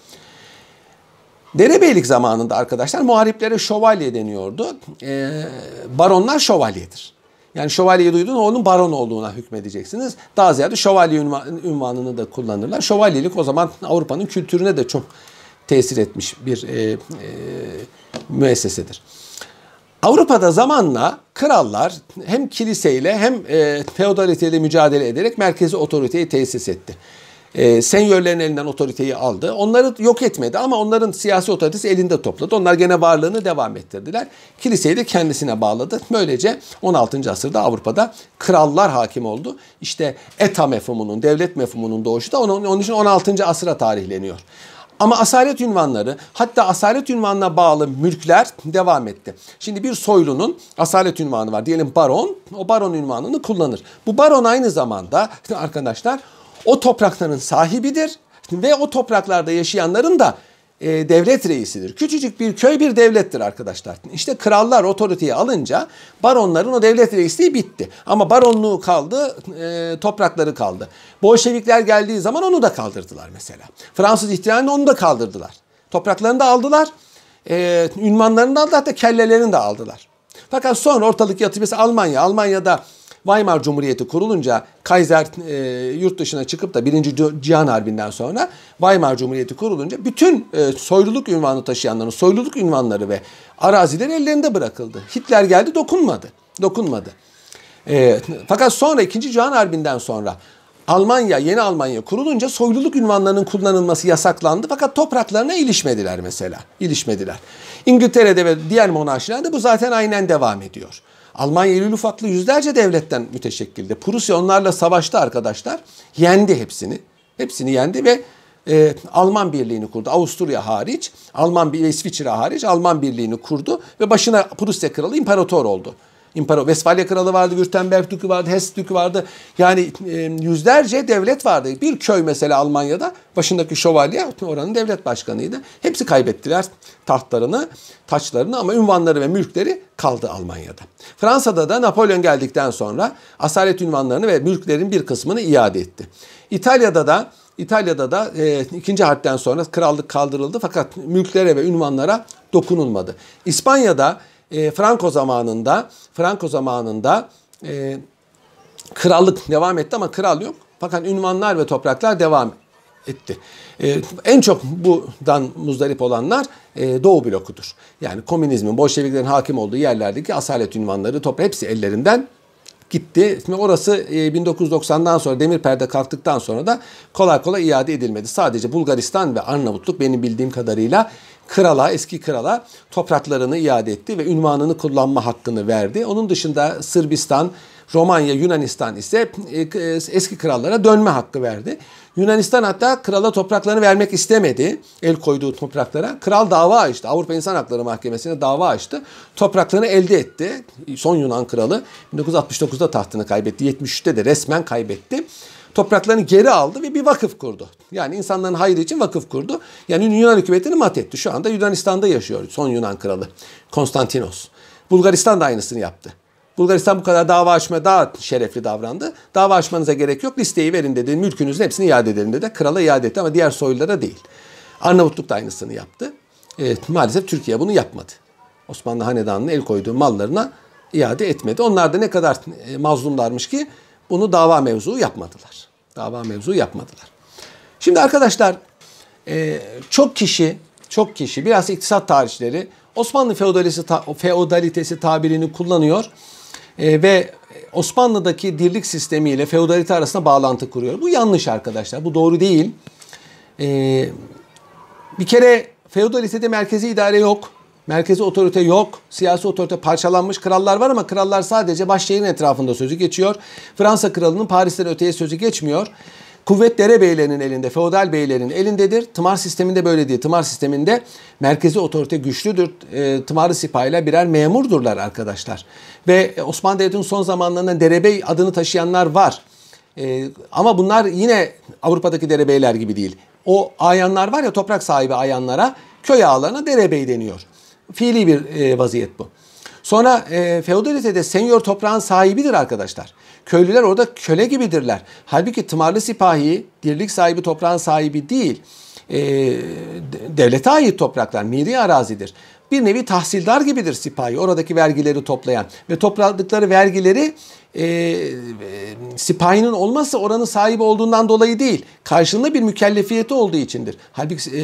[1.56, 4.78] Derebeylik zamanında arkadaşlar muhariplere şövalye deniyordu.
[5.04, 5.43] Ee,
[5.98, 7.14] baronlar şövalyedir.
[7.56, 10.16] Yani şövalyeyi duyduğun onun baron olduğuna hükmedeceksiniz.
[10.38, 11.20] Daha ziyade şövalye
[11.64, 12.82] ünvanını da kullanırlar.
[12.82, 15.04] Şövalyelik o zaman Avrupa'nın kültürüne de çok
[15.68, 16.98] tesir etmiş bir e, e,
[18.30, 19.02] müessesedir.
[20.08, 21.93] Avrupa'da zamanla krallar
[22.26, 26.95] hem kiliseyle hem e, feodaliteyle mücadele ederek merkezi otoriteyi tesis etti.
[27.55, 29.53] E, senyörlerin elinden otoriteyi aldı.
[29.53, 32.55] Onları yok etmedi ama onların siyasi otoritesi elinde topladı.
[32.55, 34.28] Onlar gene varlığını devam ettirdiler.
[34.60, 36.01] Kiliseyi de kendisine bağladı.
[36.12, 37.32] Böylece 16.
[37.32, 39.58] asırda Avrupa'da krallar hakim oldu.
[39.82, 43.45] İşte eta mefhumunun, devlet mefhumunun doğuşu da onun, onun için 16.
[43.45, 44.39] asıra tarihleniyor.
[45.00, 49.36] Ama asalet ünvanları hatta asalet ünvanına bağlı mülkler devam etti.
[49.60, 51.66] Şimdi bir soylunun asalet ünvanı var.
[51.66, 52.36] Diyelim baron.
[52.58, 53.82] O baron ünvanını kullanır.
[54.06, 56.20] Bu baron aynı zamanda arkadaşlar
[56.66, 58.20] o toprakların sahibidir
[58.52, 60.38] ve o topraklarda yaşayanların da
[60.82, 61.95] e, devlet reisidir.
[61.95, 63.97] Küçücük bir köy bir devlettir arkadaşlar.
[64.13, 65.88] İşte krallar otoriteyi alınca
[66.23, 67.89] baronların o devlet reisliği bitti.
[68.05, 70.89] Ama baronluğu kaldı, e, toprakları kaldı.
[71.21, 73.63] Bolşevikler geldiği zaman onu da kaldırdılar mesela.
[73.93, 75.51] Fransız ihtilalinde onu da kaldırdılar.
[75.91, 76.88] Topraklarını da aldılar.
[77.49, 80.07] E, ünvanlarını da aldılar hatta kellelerini de aldılar.
[80.51, 82.21] Fakat sonra ortalık yatı mesela Almanya.
[82.21, 82.84] Almanya'da
[83.28, 89.55] Weimar Cumhuriyeti kurulunca Kaiser e, yurt dışına çıkıp da Birinci Cihan Harbi'nden sonra Weimar Cumhuriyeti
[89.55, 93.21] kurulunca bütün e, soyluluk ünvanı taşıyanların soyluluk ünvanları ve
[93.57, 95.01] arazileri ellerinde bırakıldı.
[95.15, 96.28] Hitler geldi dokunmadı.
[96.61, 97.09] Dokunmadı.
[97.88, 100.36] E, fakat sonra İkinci Cihan Harbi'nden sonra
[100.88, 106.59] Almanya, yeni Almanya kurulunca soyluluk ünvanlarının kullanılması yasaklandı fakat topraklarına ilişmediler mesela.
[106.80, 107.39] İlişmediler.
[107.86, 111.01] İngiltere'de ve diğer monarşilerde bu zaten aynen devam ediyor.
[111.38, 113.95] Almanya irili ufaklı yüzlerce devletten müteşekkildi.
[113.95, 115.79] Prusya onlarla savaştı arkadaşlar.
[116.17, 116.99] Yendi hepsini.
[117.38, 118.21] Hepsini yendi ve
[118.67, 120.09] e, Alman birliğini kurdu.
[120.09, 125.95] Avusturya hariç, Alman bir İsviçre hariç Alman birliğini kurdu ve başına Prusya kralı imparator oldu.
[126.38, 129.25] İmparator Vesfalya kralı vardı, Württemberg dükü vardı, Hesse dükü vardı.
[129.57, 131.69] Yani e, yüzlerce devlet vardı.
[131.81, 135.61] Bir köy mesela Almanya'da başındaki şövalye oranın devlet başkanıydı.
[135.81, 136.65] Hepsi kaybettiler
[137.05, 137.69] tahtlarını,
[138.07, 140.81] taçlarını ama ünvanları ve mülkleri kaldı Almanya'da.
[141.17, 146.07] Fransa'da da Napolyon geldikten sonra asalet ünvanlarını ve mülklerin bir kısmını iade etti.
[146.51, 153.15] İtalya'da da İtalya'da da e, ikinci harpten sonra krallık kaldırıldı fakat mülklere ve ünvanlara dokunulmadı.
[153.45, 154.19] İspanya'da
[154.52, 157.30] e, Franco zamanında Franco zamanında
[157.66, 157.98] e,
[158.93, 160.56] krallık devam etti ama kral yok.
[160.80, 162.54] Fakat ünvanlar ve topraklar devam
[163.08, 163.38] etti.
[163.84, 166.45] E, en çok bundan muzdarip olanlar
[166.76, 167.74] e, Doğu blokudur.
[168.02, 172.28] Yani komünizmin, Bolşeviklerin hakim olduğu yerlerdeki asalet ünvanları, toprak hepsi ellerinden
[172.89, 173.39] gitti.
[173.45, 176.80] Şimdi orası e, 1990'dan sonra demir perde kalktıktan sonra da
[177.14, 178.28] kolay kolay iade edilmedi.
[178.28, 181.12] Sadece Bulgaristan ve Arnavutluk benim bildiğim kadarıyla
[181.48, 186.06] krala, eski krala topraklarını iade etti ve ünvanını kullanma hakkını verdi.
[186.06, 187.52] Onun dışında Sırbistan,
[187.93, 191.78] Romanya, Yunanistan ise e, e, eski krallara dönme hakkı verdi.
[192.16, 194.82] Yunanistan hatta krala topraklarını vermek istemedi.
[195.04, 196.20] El koyduğu topraklara.
[196.20, 197.08] Kral dava açtı.
[197.08, 199.02] Avrupa İnsan Hakları Mahkemesi'ne dava açtı.
[199.36, 200.66] Topraklarını elde etti.
[200.95, 201.84] Son Yunan kralı
[202.16, 203.66] 1969'da tahtını kaybetti.
[203.66, 205.24] 73'te de resmen kaybetti
[205.78, 207.69] topraklarını geri aldı ve bir vakıf kurdu.
[207.91, 209.61] Yani insanların hayrı için vakıf kurdu.
[209.88, 211.17] Yani Yunan hükümetini mat etti.
[211.17, 213.28] Şu anda Yunanistan'da yaşıyor son Yunan kralı
[213.71, 214.47] Konstantinos.
[214.91, 216.13] Bulgaristan da aynısını yaptı.
[216.57, 219.13] Bulgaristan bu kadar dava açmaya daha şerefli davrandı.
[219.36, 220.39] Dava açmanıza gerek yok.
[220.39, 221.15] Listeyi verin dedi.
[221.15, 222.53] Mülkünüzün hepsini iade edelim dedi.
[222.53, 224.19] Krala iade etti ama diğer soylulara değil.
[224.82, 226.13] Arnavutluk da aynısını yaptı.
[226.59, 228.11] E, maalesef Türkiye bunu yapmadı.
[228.67, 230.51] Osmanlı Hanedanı'nın el koyduğu mallarına
[230.93, 231.61] iade etmedi.
[231.61, 233.67] Onlar da ne kadar e, mazlumlarmış ki
[234.09, 235.66] bunu dava mevzu yapmadılar.
[235.98, 237.08] Dava mevzu yapmadılar.
[237.80, 238.56] Şimdi arkadaşlar
[239.28, 240.58] e, çok kişi
[240.89, 243.84] çok kişi biraz iktisat tarihçileri Osmanlı feodalitesi,
[244.18, 246.06] feodalitesi tabirini kullanıyor
[246.80, 247.34] e, ve
[247.74, 251.02] Osmanlı'daki dirlik sistemiyle feodalite arasında bağlantı kuruyor.
[251.02, 252.06] Bu yanlış arkadaşlar.
[252.06, 252.72] Bu doğru değil.
[253.60, 254.10] E,
[255.20, 257.52] bir kere feodalitede merkezi idare yok.
[257.88, 258.99] Merkezi otorite yok.
[259.09, 260.38] Siyasi otorite parçalanmış.
[260.38, 263.35] Krallar var ama krallar sadece başşehrin etrafında sözü geçiyor.
[263.75, 265.88] Fransa kralının Paris'ten öteye sözü geçmiyor.
[266.45, 269.05] Kuvvet derebeylerinin elinde, feodal beylerin elindedir.
[269.05, 270.21] Tımar sisteminde böyle değil.
[270.21, 271.01] Tımar sisteminde
[271.39, 272.71] merkezi otorite güçlüdür.
[272.93, 275.65] E, tımarı sipahiler birer memurdurlar arkadaşlar.
[276.07, 279.41] Ve Osmanlı Devleti'nin son zamanlarında derebey adını taşıyanlar var.
[279.97, 283.15] E, ama bunlar yine Avrupa'daki derebeyler gibi değil.
[283.45, 287.45] O ayanlar var ya toprak sahibi ayanlara köy ağalarına derebey deniyor.
[287.93, 289.29] Fiili bir e, vaziyet bu.
[289.83, 293.13] Sonra e, feodalitede senyor toprağın sahibidir arkadaşlar.
[293.45, 295.01] Köylüler orada köle gibidirler.
[295.25, 298.61] Halbuki tımarlı sipahi, dirlik sahibi toprağın sahibi değil.
[299.09, 299.19] E,
[300.38, 302.33] devlete ait topraklar, miri arazidir.
[302.72, 304.39] Bir nevi tahsildar gibidir sipahi.
[304.39, 307.34] Oradaki vergileri toplayan ve topladıkları vergileri
[307.76, 308.36] e, e,
[309.15, 311.86] sipahinin olmazsa oranın sahibi olduğundan dolayı değil.
[312.03, 313.97] Karşılığında bir mükellefiyeti olduğu içindir.
[314.11, 314.63] Halbuki, e,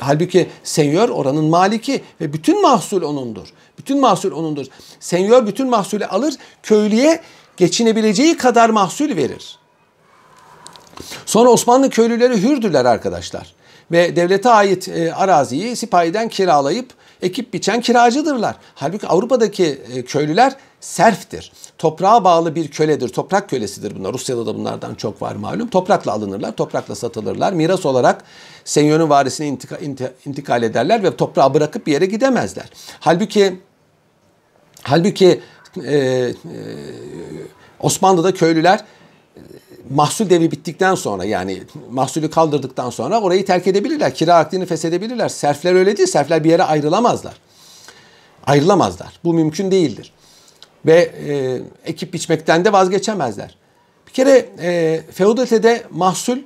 [0.00, 3.48] halbuki senyor oranın maliki ve bütün mahsul onundur.
[3.78, 4.66] Bütün mahsul onundur.
[5.00, 7.20] Senyor bütün mahsulü alır, köylüye
[7.56, 9.58] geçinebileceği kadar mahsul verir.
[11.26, 13.54] Sonra Osmanlı köylüleri hürdüler arkadaşlar.
[13.90, 16.90] Ve devlete ait e, araziyi sipahiden kiralayıp
[17.22, 18.56] ekip biçen kiracıdırlar.
[18.74, 21.52] Halbuki Avrupa'daki e, köylüler serftir.
[21.78, 23.08] Toprağa bağlı bir köledir.
[23.08, 24.12] Toprak kölesidir bunlar.
[24.12, 25.68] Rusya'da da bunlardan çok var malum.
[25.68, 27.52] Toprakla alınırlar, toprakla satılırlar.
[27.52, 28.24] Miras olarak
[28.64, 29.78] senyonun varisine intika,
[30.26, 32.70] intikal ederler ve toprağı bırakıp bir yere gidemezler.
[33.00, 33.60] Halbuki
[34.82, 35.40] halbuki
[35.84, 36.32] e, e,
[37.80, 38.84] Osmanlı'da köylüler
[39.90, 44.14] mahsul devri bittikten sonra yani mahsulü kaldırdıktan sonra orayı terk edebilirler.
[44.14, 45.28] Kira akdini feshedebilirler.
[45.28, 46.08] Serfler öyle değil.
[46.08, 47.34] Serfler bir yere ayrılamazlar.
[48.46, 49.20] Ayrılamazlar.
[49.24, 50.12] Bu mümkün değildir.
[50.86, 51.60] Ve e,
[51.90, 53.56] ekip biçmekten de vazgeçemezler.
[54.06, 56.38] Bir kere e, feodalitede mahsul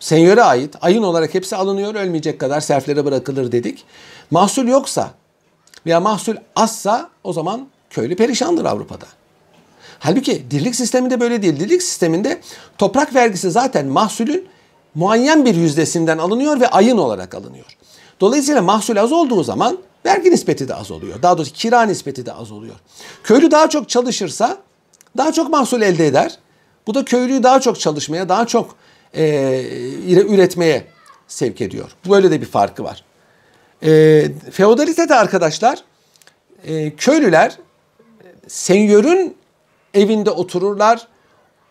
[0.00, 0.74] senyöre ait.
[0.80, 1.94] Ayın olarak hepsi alınıyor.
[1.94, 3.84] Ölmeyecek kadar serflere bırakılır dedik.
[4.30, 5.10] Mahsul yoksa
[5.86, 9.06] veya mahsul azsa o zaman köylü perişandır Avrupa'da.
[10.02, 11.60] Halbuki dirlik sisteminde böyle değil.
[11.60, 12.40] Dirlik sisteminde
[12.78, 14.48] toprak vergisi zaten mahsulün
[14.94, 17.76] muayyen bir yüzdesinden alınıyor ve ayın olarak alınıyor.
[18.20, 21.22] Dolayısıyla mahsul az olduğu zaman vergi nispeti de az oluyor.
[21.22, 22.74] Daha doğrusu kira nispeti de az oluyor.
[23.24, 24.58] Köylü daha çok çalışırsa
[25.16, 26.38] daha çok mahsul elde eder.
[26.86, 28.76] Bu da köylüyü daha çok çalışmaya, daha çok
[29.14, 29.24] e,
[30.08, 30.84] üretmeye
[31.28, 31.90] sevk ediyor.
[32.08, 33.04] Böyle de bir farkı var.
[33.82, 35.78] E, feodalitede arkadaşlar
[36.64, 37.58] e, köylüler
[38.48, 39.41] senyörün
[39.94, 41.08] evinde otururlar.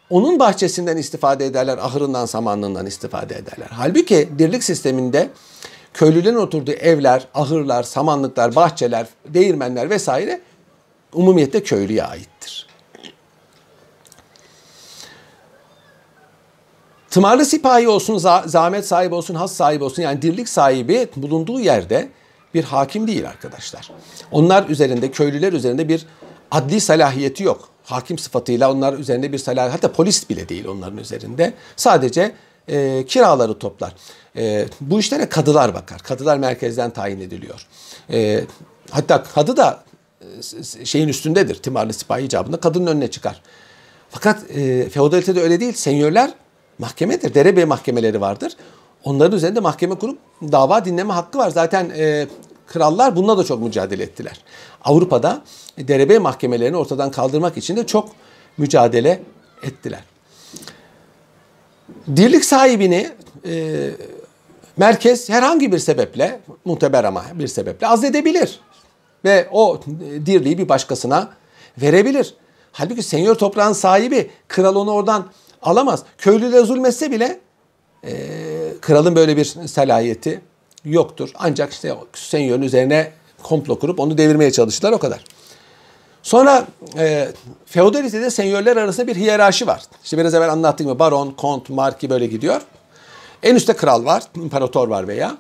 [0.09, 3.67] Onun bahçesinden istifade ederler, ahırından, samanlığından istifade ederler.
[3.72, 5.30] Halbuki dirlik sisteminde
[5.93, 10.41] köylülerin oturduğu evler, ahırlar, samanlıklar, bahçeler, değirmenler vesaire
[11.13, 12.67] umumiyette köylüye aittir.
[17.09, 22.09] Tımarlı sipahi olsun, zahmet sahibi olsun, has sahibi olsun yani dirlik sahibi bulunduğu yerde
[22.53, 23.91] bir hakim değil arkadaşlar.
[24.32, 26.05] Onlar üzerinde, köylüler üzerinde bir
[26.51, 27.70] adli salahiyeti yok.
[27.91, 31.53] Hakim sıfatıyla onlar üzerinde bir salahiyet, hatta polis bile değil onların üzerinde.
[31.75, 32.31] Sadece
[32.67, 33.93] e, kiraları toplar.
[34.37, 35.99] E, bu işlere kadılar bakar.
[35.99, 37.67] Kadılar merkezden tayin ediliyor.
[38.09, 38.43] E,
[38.89, 39.83] hatta kadı da
[40.21, 41.55] e, şeyin üstündedir.
[41.55, 43.41] Timarlı sipahi icabında kadının önüne çıkar.
[44.09, 45.73] Fakat e, feodalitede öyle değil.
[45.73, 46.31] Senyörler
[46.79, 47.33] mahkemedir.
[47.33, 48.53] Derebey mahkemeleri vardır.
[49.03, 51.49] Onların üzerinde mahkeme kurup dava dinleme hakkı var.
[51.49, 52.27] Zaten e,
[52.72, 54.39] krallar bununla da çok mücadele ettiler.
[54.84, 55.41] Avrupa'da
[55.78, 58.09] derebey mahkemelerini ortadan kaldırmak için de çok
[58.57, 59.24] mücadele
[59.63, 60.03] ettiler.
[62.15, 63.09] Dirlik sahibini
[63.45, 63.89] e,
[64.78, 68.59] merkez herhangi bir sebeple, muteber ama bir sebeple azledebilir.
[69.26, 69.82] Ve o
[70.26, 71.30] dirliği bir başkasına
[71.82, 72.34] verebilir.
[72.72, 75.26] Halbuki senyor toprağın sahibi kral onu oradan
[75.61, 76.03] alamaz.
[76.17, 77.39] Köylüler zulmetse bile
[78.03, 78.13] e,
[78.82, 80.41] kralın böyle bir selahiyeti
[80.86, 81.29] yoktur.
[81.36, 83.11] Ancak işte senyorun üzerine
[83.43, 85.23] komplo kurup onu devirmeye çalıştılar o kadar.
[86.23, 86.67] Sonra
[86.97, 87.27] e,
[87.65, 89.82] feodalitede senyörler arasında bir hiyerarşi var.
[90.03, 92.61] İşte biraz evvel anlattığım gibi baron, kont, marki böyle gidiyor.
[93.43, 95.38] En üstte kral var, imparator var veya.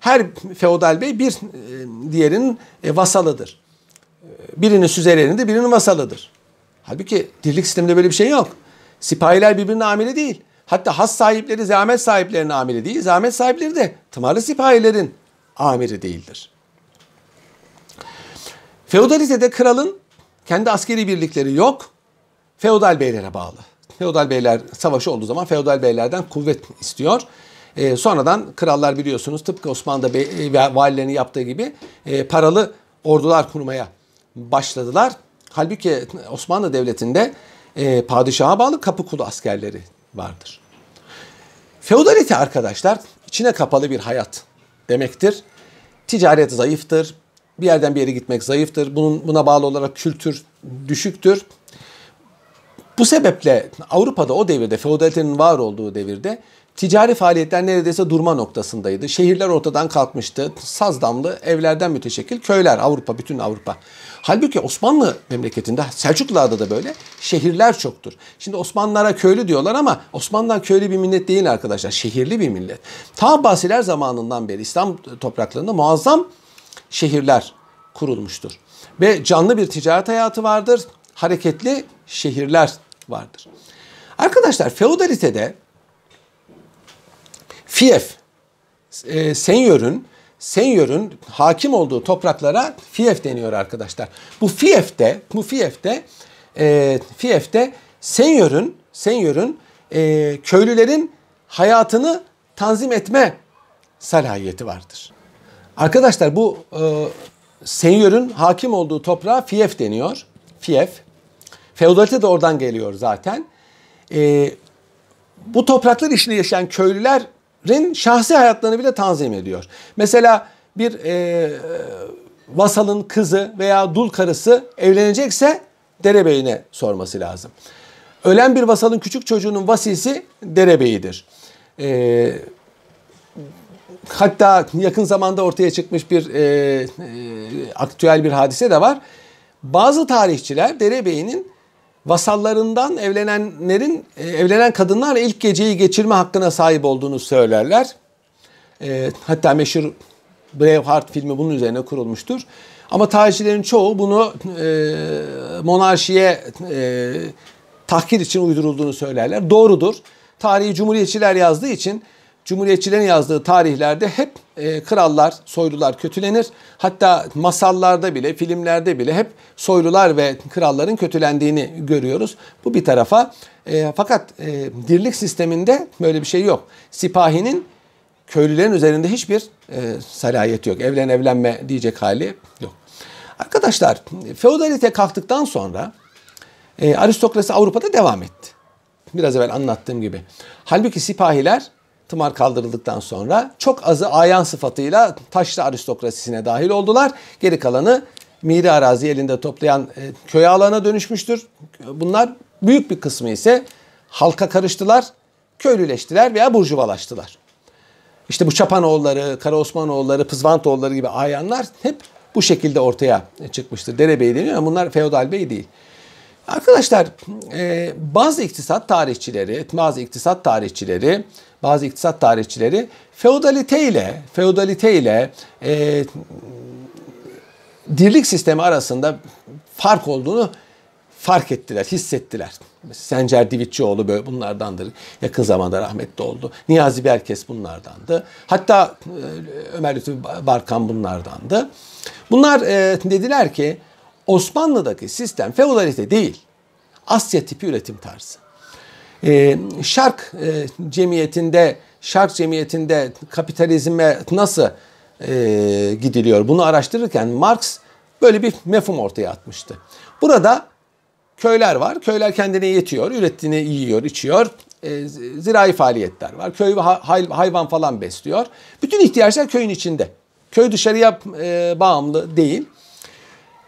[0.00, 0.22] Her
[0.58, 3.60] feodal bey bir e, diğerinin e, vasalıdır.
[4.22, 6.30] E, birinin süzereni birinin vasalıdır.
[6.82, 8.48] Halbuki dirlik sisteminde böyle bir şey yok.
[9.00, 10.42] Sipahiler birbirine ameli değil.
[10.66, 13.02] Hatta has sahipleri zahmet sahiplerinin amiri değil.
[13.02, 15.14] Zahmet sahipleri de tımarlı sipahilerin
[15.56, 16.50] amiri değildir.
[18.86, 19.98] Feodalitede kralın
[20.46, 21.90] kendi askeri birlikleri yok.
[22.58, 23.56] Feodal beylere bağlı.
[23.98, 27.22] Feodal beyler savaşı olduğu zaman feodal beylerden kuvvet istiyor.
[27.76, 31.72] E, sonradan krallar biliyorsunuz tıpkı Osmanlı'da bey, ve valilerin yaptığı gibi
[32.06, 32.72] e, paralı
[33.04, 33.88] ordular kurmaya
[34.36, 35.12] başladılar.
[35.50, 37.34] Halbuki Osmanlı Devleti'nde
[37.76, 39.80] e, padişaha bağlı kapı kulu askerleri
[40.14, 40.60] vardır.
[41.80, 44.42] Feodalite arkadaşlar içine kapalı bir hayat
[44.88, 45.42] demektir.
[46.06, 47.14] Ticaret zayıftır.
[47.60, 48.96] Bir yerden bir yere gitmek zayıftır.
[48.96, 50.42] Bunun buna bağlı olarak kültür
[50.88, 51.46] düşüktür.
[52.98, 56.42] Bu sebeple Avrupa'da o devirde feodalitenin var olduğu devirde
[56.76, 59.08] ticari faaliyetler neredeyse durma noktasındaydı.
[59.08, 60.52] Şehirler ortadan kalkmıştı.
[60.58, 63.76] Sazdamlı evlerden müteşekkil köyler Avrupa bütün Avrupa.
[64.26, 68.12] Halbuki Osmanlı memleketinde Selçuklularda da böyle şehirler çoktur.
[68.38, 71.90] Şimdi Osmanlılara köylü diyorlar ama Osmanlılar köylü bir millet değil arkadaşlar.
[71.90, 72.80] Şehirli bir millet.
[73.16, 76.28] Ta Abbasiler zamanından beri İslam topraklarında muazzam
[76.90, 77.54] şehirler
[77.94, 78.52] kurulmuştur.
[79.00, 80.80] Ve canlı bir ticaret hayatı vardır.
[81.14, 82.72] Hareketli şehirler
[83.08, 83.46] vardır.
[84.18, 85.54] Arkadaşlar feodalitede
[87.66, 88.16] fief,
[89.04, 90.06] e, senyörün
[90.44, 94.08] senyörün hakim olduğu topraklara fief deniyor arkadaşlar.
[94.40, 96.04] Bu fiefte, bu fiefte,
[96.58, 99.58] e, fiefte senyörün, senyörün
[99.92, 101.12] e, köylülerin
[101.48, 102.22] hayatını
[102.56, 103.36] tanzim etme
[103.98, 105.12] salahiyeti vardır.
[105.76, 106.80] Arkadaşlar bu e,
[107.64, 110.26] senyörün hakim olduğu toprağa fief deniyor.
[110.60, 110.90] Fief.
[111.74, 113.46] Feodalite de oradan geliyor zaten.
[114.14, 114.50] E,
[115.46, 117.22] bu topraklar içinde yaşayan köylüler
[117.94, 119.64] şahsi hayatlarını bile tanzim ediyor.
[119.96, 121.50] Mesela bir e,
[122.48, 125.60] vasalın kızı veya dul karısı evlenecekse
[126.04, 127.50] derebeyine sorması lazım.
[128.24, 131.24] Ölen bir vasalın küçük çocuğunun vasisi derebeyidir.
[131.80, 132.32] E,
[134.08, 136.86] hatta yakın zamanda ortaya çıkmış bir e, e,
[137.74, 138.98] aktüel bir hadise de var.
[139.62, 141.53] Bazı tarihçiler derebeyinin
[142.06, 147.94] vasallarından evlenenlerin e, evlenen kadınlar ilk geceyi geçirme hakkına sahip olduğunu söylerler.
[148.82, 149.92] E, hatta meşhur
[150.54, 152.40] Braveheart filmi bunun üzerine kurulmuştur.
[152.90, 154.66] Ama tarihçilerin çoğu bunu e,
[155.62, 157.12] monarşiye e,
[157.86, 159.50] tahkir için uydurulduğunu söylerler.
[159.50, 159.94] Doğrudur.
[160.38, 162.02] Tarihi cumhuriyetçiler yazdığı için
[162.44, 166.46] Cumhuriyetçilerin yazdığı tarihlerde hep e, krallar, soylular kötülenir.
[166.78, 172.36] Hatta masallarda bile, filmlerde bile hep soylular ve kralların kötülendiğini görüyoruz.
[172.64, 173.34] Bu bir tarafa.
[173.66, 176.68] E, fakat e, dirlik sisteminde böyle bir şey yok.
[176.90, 177.64] Sipahinin
[178.26, 180.80] köylülerin üzerinde hiçbir e, salayeti yok.
[180.80, 182.74] Evlen evlenme diyecek hali yok.
[183.38, 184.02] Arkadaşlar
[184.36, 185.92] feodalite kalktıktan sonra
[186.78, 188.50] e, aristokrasi Avrupa'da devam etti.
[189.14, 190.20] Biraz evvel anlattığım gibi.
[190.64, 191.62] Halbuki sipahiler
[192.08, 197.12] tımar kaldırıldıktan sonra çok azı ayan sıfatıyla taşlı aristokrasisine dahil oldular.
[197.40, 198.04] Geri kalanı
[198.42, 201.46] miri arazi elinde toplayan e, köy ağlarına dönüşmüştür.
[201.86, 202.32] Bunlar
[202.62, 203.64] büyük bir kısmı ise
[204.08, 205.04] halka karıştılar,
[205.58, 207.38] köylüleştiler veya burjuvalaştılar.
[208.28, 211.96] İşte bu Çapanoğulları, Kara Osmanoğulları, Pızvantoğulları gibi ayanlar hep
[212.34, 213.98] bu şekilde ortaya çıkmıştır.
[213.98, 215.68] Derebey deniyor ama bunlar feodal bey değil.
[216.48, 217.06] Arkadaşlar
[217.52, 221.24] e, bazı iktisat tarihçileri, bazı iktisat tarihçileri,
[221.62, 225.30] bazı iktisat tarihçileri feodalite ile feodalite ile
[225.62, 226.04] e,
[227.96, 229.16] dirlik sistemi arasında
[229.76, 230.50] fark olduğunu
[231.18, 232.50] fark ettiler, hissettiler.
[232.92, 234.88] Sencer Divitçioğlu böyle bunlardandır.
[235.22, 236.52] Yakın zamanda rahmetli oldu.
[236.68, 238.24] Niyazi Berkes bunlardandı.
[238.46, 241.68] Hatta e, Ömer Lütfü Barkan bunlardandı.
[242.30, 243.78] Bunlar e, dediler ki
[244.26, 246.40] Osmanlı'daki sistem feodalite değil.
[247.06, 248.38] Asya tipi üretim tarzı.
[249.24, 254.68] Ee, şark e, cemiyetinde, şark cemiyetinde kapitalizme nasıl
[255.20, 257.78] e, gidiliyor bunu araştırırken Marx
[258.22, 259.78] böyle bir mefhum ortaya atmıştı.
[260.22, 260.66] Burada
[261.36, 262.00] köyler var.
[262.00, 263.10] Köyler kendine yetiyor.
[263.10, 264.50] Ürettiğini yiyor, içiyor.
[264.82, 265.08] E,
[265.38, 266.54] zirai faaliyetler var.
[266.54, 268.46] Köy hay, hayvan falan besliyor.
[268.82, 270.08] Bütün ihtiyaçlar köyün içinde.
[270.50, 272.66] Köy dışarıya e, bağımlı değil.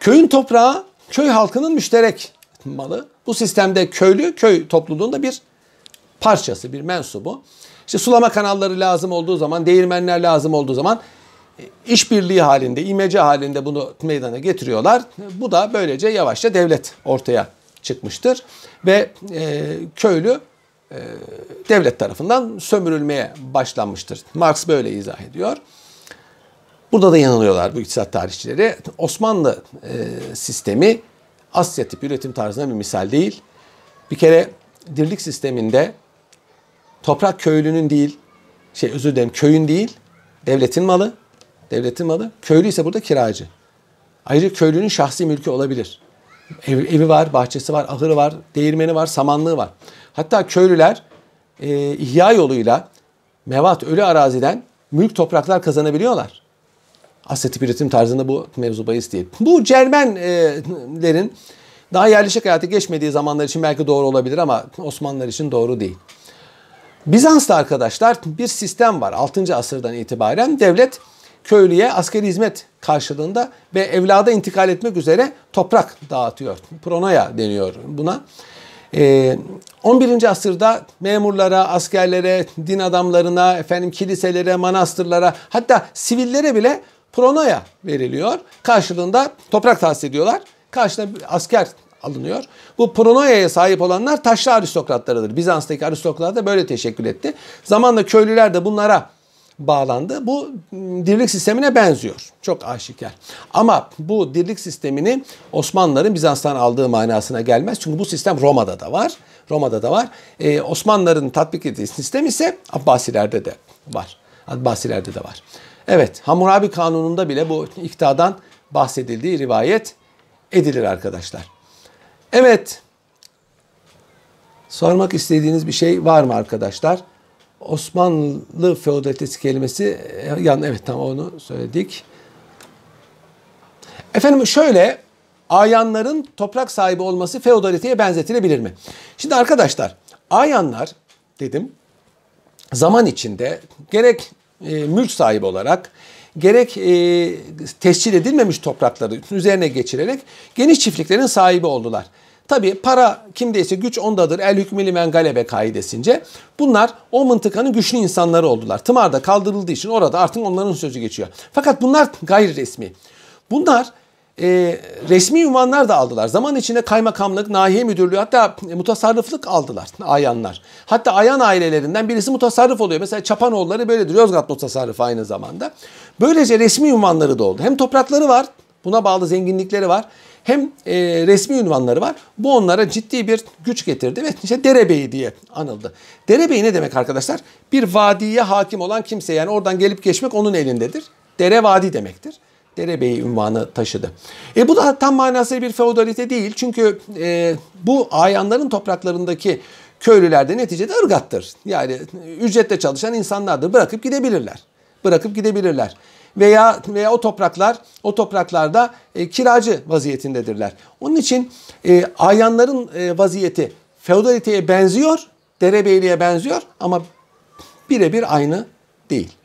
[0.07, 2.33] Köyün toprağı köy halkının müşterek
[2.65, 3.09] malı.
[3.27, 5.41] Bu sistemde köylü köy topluluğunda bir
[6.21, 7.43] parçası, bir mensubu.
[7.87, 11.01] İşte sulama kanalları lazım olduğu zaman, değirmenler lazım olduğu zaman
[11.59, 15.03] e, işbirliği halinde, imece halinde bunu meydana getiriyorlar.
[15.35, 17.49] Bu da böylece yavaşça devlet ortaya
[17.83, 18.43] çıkmıştır
[18.85, 19.65] ve e,
[19.97, 20.41] köylü
[20.91, 20.99] e,
[21.69, 24.23] devlet tarafından sömürülmeye başlanmıştır.
[24.35, 25.57] Marx böyle izah ediyor.
[26.93, 28.77] Burada da yanılıyorlar bu iktisat tarihçileri.
[28.99, 31.01] Osmanlı e, sistemi
[31.53, 33.43] Asya tipi üretim tarzına bir misal değil.
[34.11, 34.51] Bir kere
[34.97, 35.93] dirlik sisteminde
[37.03, 38.19] toprak köylünün değil,
[38.75, 39.97] şey özür dilerim köyün değil,
[40.47, 41.15] devletin malı.
[41.71, 42.31] Devletin malı.
[42.43, 43.47] Köylü ise burada kiracı.
[44.27, 46.01] Ayrıca köylünün şahsi mülkü olabilir.
[46.67, 49.69] Ev, evi var, bahçesi var, ahırı var, değirmeni var, samanlığı var.
[50.13, 51.03] Hatta köylüler
[51.61, 52.89] e, ihya yoluyla
[53.47, 54.63] mevat, ölü araziden
[54.93, 56.46] mülk topraklar kazanabiliyorlar.
[57.29, 59.27] Asya tip üretim tarzında bu mevzu bahis değil.
[59.41, 61.33] Bu Cermenlerin
[61.93, 65.97] daha yerleşik hayata geçmediği zamanlar için belki doğru olabilir ama Osmanlılar için doğru değil.
[67.07, 69.57] Bizans'ta arkadaşlar bir sistem var 6.
[69.57, 70.61] asırdan itibaren.
[70.61, 71.01] Devlet
[71.45, 76.59] köylüye askeri hizmet karşılığında ve evlada intikal etmek üzere toprak dağıtıyor.
[76.83, 78.21] Pronoya deniyor buna.
[78.93, 80.23] 11.
[80.23, 86.83] Ee, asırda memurlara, askerlere, din adamlarına, efendim kiliselere, manastırlara hatta sivillere bile
[87.17, 88.39] pronoya veriliyor.
[88.63, 90.41] Karşılığında toprak tahsis ediyorlar.
[90.71, 91.69] Karşılığında asker
[92.03, 92.45] alınıyor.
[92.79, 95.37] Bu pronoyaya sahip olanlar taşlı aristokratlarıdır.
[95.37, 97.35] Bizans'taki aristokratlar da böyle teşekkür etti.
[97.65, 99.11] Zamanla köylüler de bunlara
[99.59, 100.27] bağlandı.
[100.27, 100.49] Bu
[101.07, 102.33] dirlik sistemine benziyor.
[102.43, 103.15] Çok aşikar.
[103.55, 107.81] Ama bu dirlik sistemini Osmanlıların Bizans'tan aldığı manasına gelmez.
[107.81, 109.13] Çünkü bu sistem Roma'da da var.
[109.51, 110.09] Roma'da da var.
[110.41, 113.55] Ee, Osmanlıların tatbik ettiği sistem ise Abbasilerde de
[113.93, 114.17] var.
[114.49, 115.43] Abbasilerde de var.
[115.89, 118.39] Evet Hammurabi kanununda bile bu iktidadan
[118.71, 119.95] bahsedildiği rivayet
[120.53, 121.51] edilir arkadaşlar.
[122.33, 122.83] Evet.
[124.69, 127.01] Sormak istediğiniz bir şey var mı arkadaşlar?
[127.61, 130.01] Osmanlı feodalitesi kelimesi
[130.41, 132.05] yani evet tam onu söyledik.
[134.15, 134.99] Efendim şöyle
[135.51, 138.75] ayanların toprak sahibi olması feodaliteye benzetilebilir mi?
[139.17, 139.97] Şimdi arkadaşlar
[140.31, 140.91] ayanlar
[141.41, 141.73] dedim
[142.73, 143.61] zaman içinde
[143.91, 144.31] gerek
[144.65, 145.91] e, mülk sahibi olarak
[146.39, 147.35] gerek e,
[147.81, 150.21] tescil edilmemiş toprakları üzerine geçirerek
[150.55, 152.07] geniş çiftliklerin sahibi oldular.
[152.49, 154.39] Tabi para kimdeyse güç ondadır.
[154.39, 156.23] El hükmeli men galebe kaidesince.
[156.59, 158.79] Bunlar o mıntıkanın güçlü insanları oldular.
[158.79, 161.29] Tımarda kaldırıldığı için orada artık onların sözü geçiyor.
[161.53, 162.93] Fakat bunlar gayri resmi.
[163.51, 163.93] Bunlar
[164.43, 166.29] e, resmi ünvanlar da aldılar.
[166.29, 170.63] Zaman içinde kaymakamlık, nahiye müdürlüğü hatta mutasarrıflık aldılar ayanlar.
[170.87, 173.01] Hatta ayan ailelerinden birisi mutasarrıf oluyor.
[173.01, 174.15] Mesela Çapanoğulları böyledir.
[174.15, 175.73] Yozgat mutasarrıfı aynı zamanda.
[176.21, 177.63] Böylece resmi ünvanları da oldu.
[177.63, 178.47] Hem toprakları var,
[178.85, 180.05] buna bağlı zenginlikleri var.
[180.45, 180.95] Hem e,
[181.27, 182.15] resmi ünvanları var.
[182.39, 185.93] Bu onlara ciddi bir güç getirdi ve işte derebeyi diye anıldı.
[186.29, 187.41] Derebeyi ne demek arkadaşlar?
[187.73, 191.05] Bir vadiye hakim olan kimse yani oradan gelip geçmek onun elindedir.
[191.39, 192.35] Dere vadi demektir
[192.77, 194.11] derebeyi ünvanı taşıdı.
[194.57, 196.53] E bu da tam manasıyla bir feodalite değil.
[196.57, 197.55] Çünkü e,
[197.85, 199.61] bu ayanların topraklarındaki
[200.01, 201.53] köylüler de neticede ırgattır.
[201.65, 201.99] Yani
[202.41, 203.73] ücretle çalışan insanlardır.
[203.73, 204.63] Bırakıp gidebilirler.
[205.05, 205.97] Bırakıp gidebilirler.
[206.37, 210.73] Veya veya o topraklar o topraklarda e, kiracı vaziyetindedirler.
[211.01, 211.51] Onun için
[211.89, 215.27] e, ayanların e, vaziyeti feodaliteye benziyor,
[215.61, 217.03] derebeyliğe benziyor ama
[217.91, 218.67] birebir aynı
[219.11, 219.33] değil.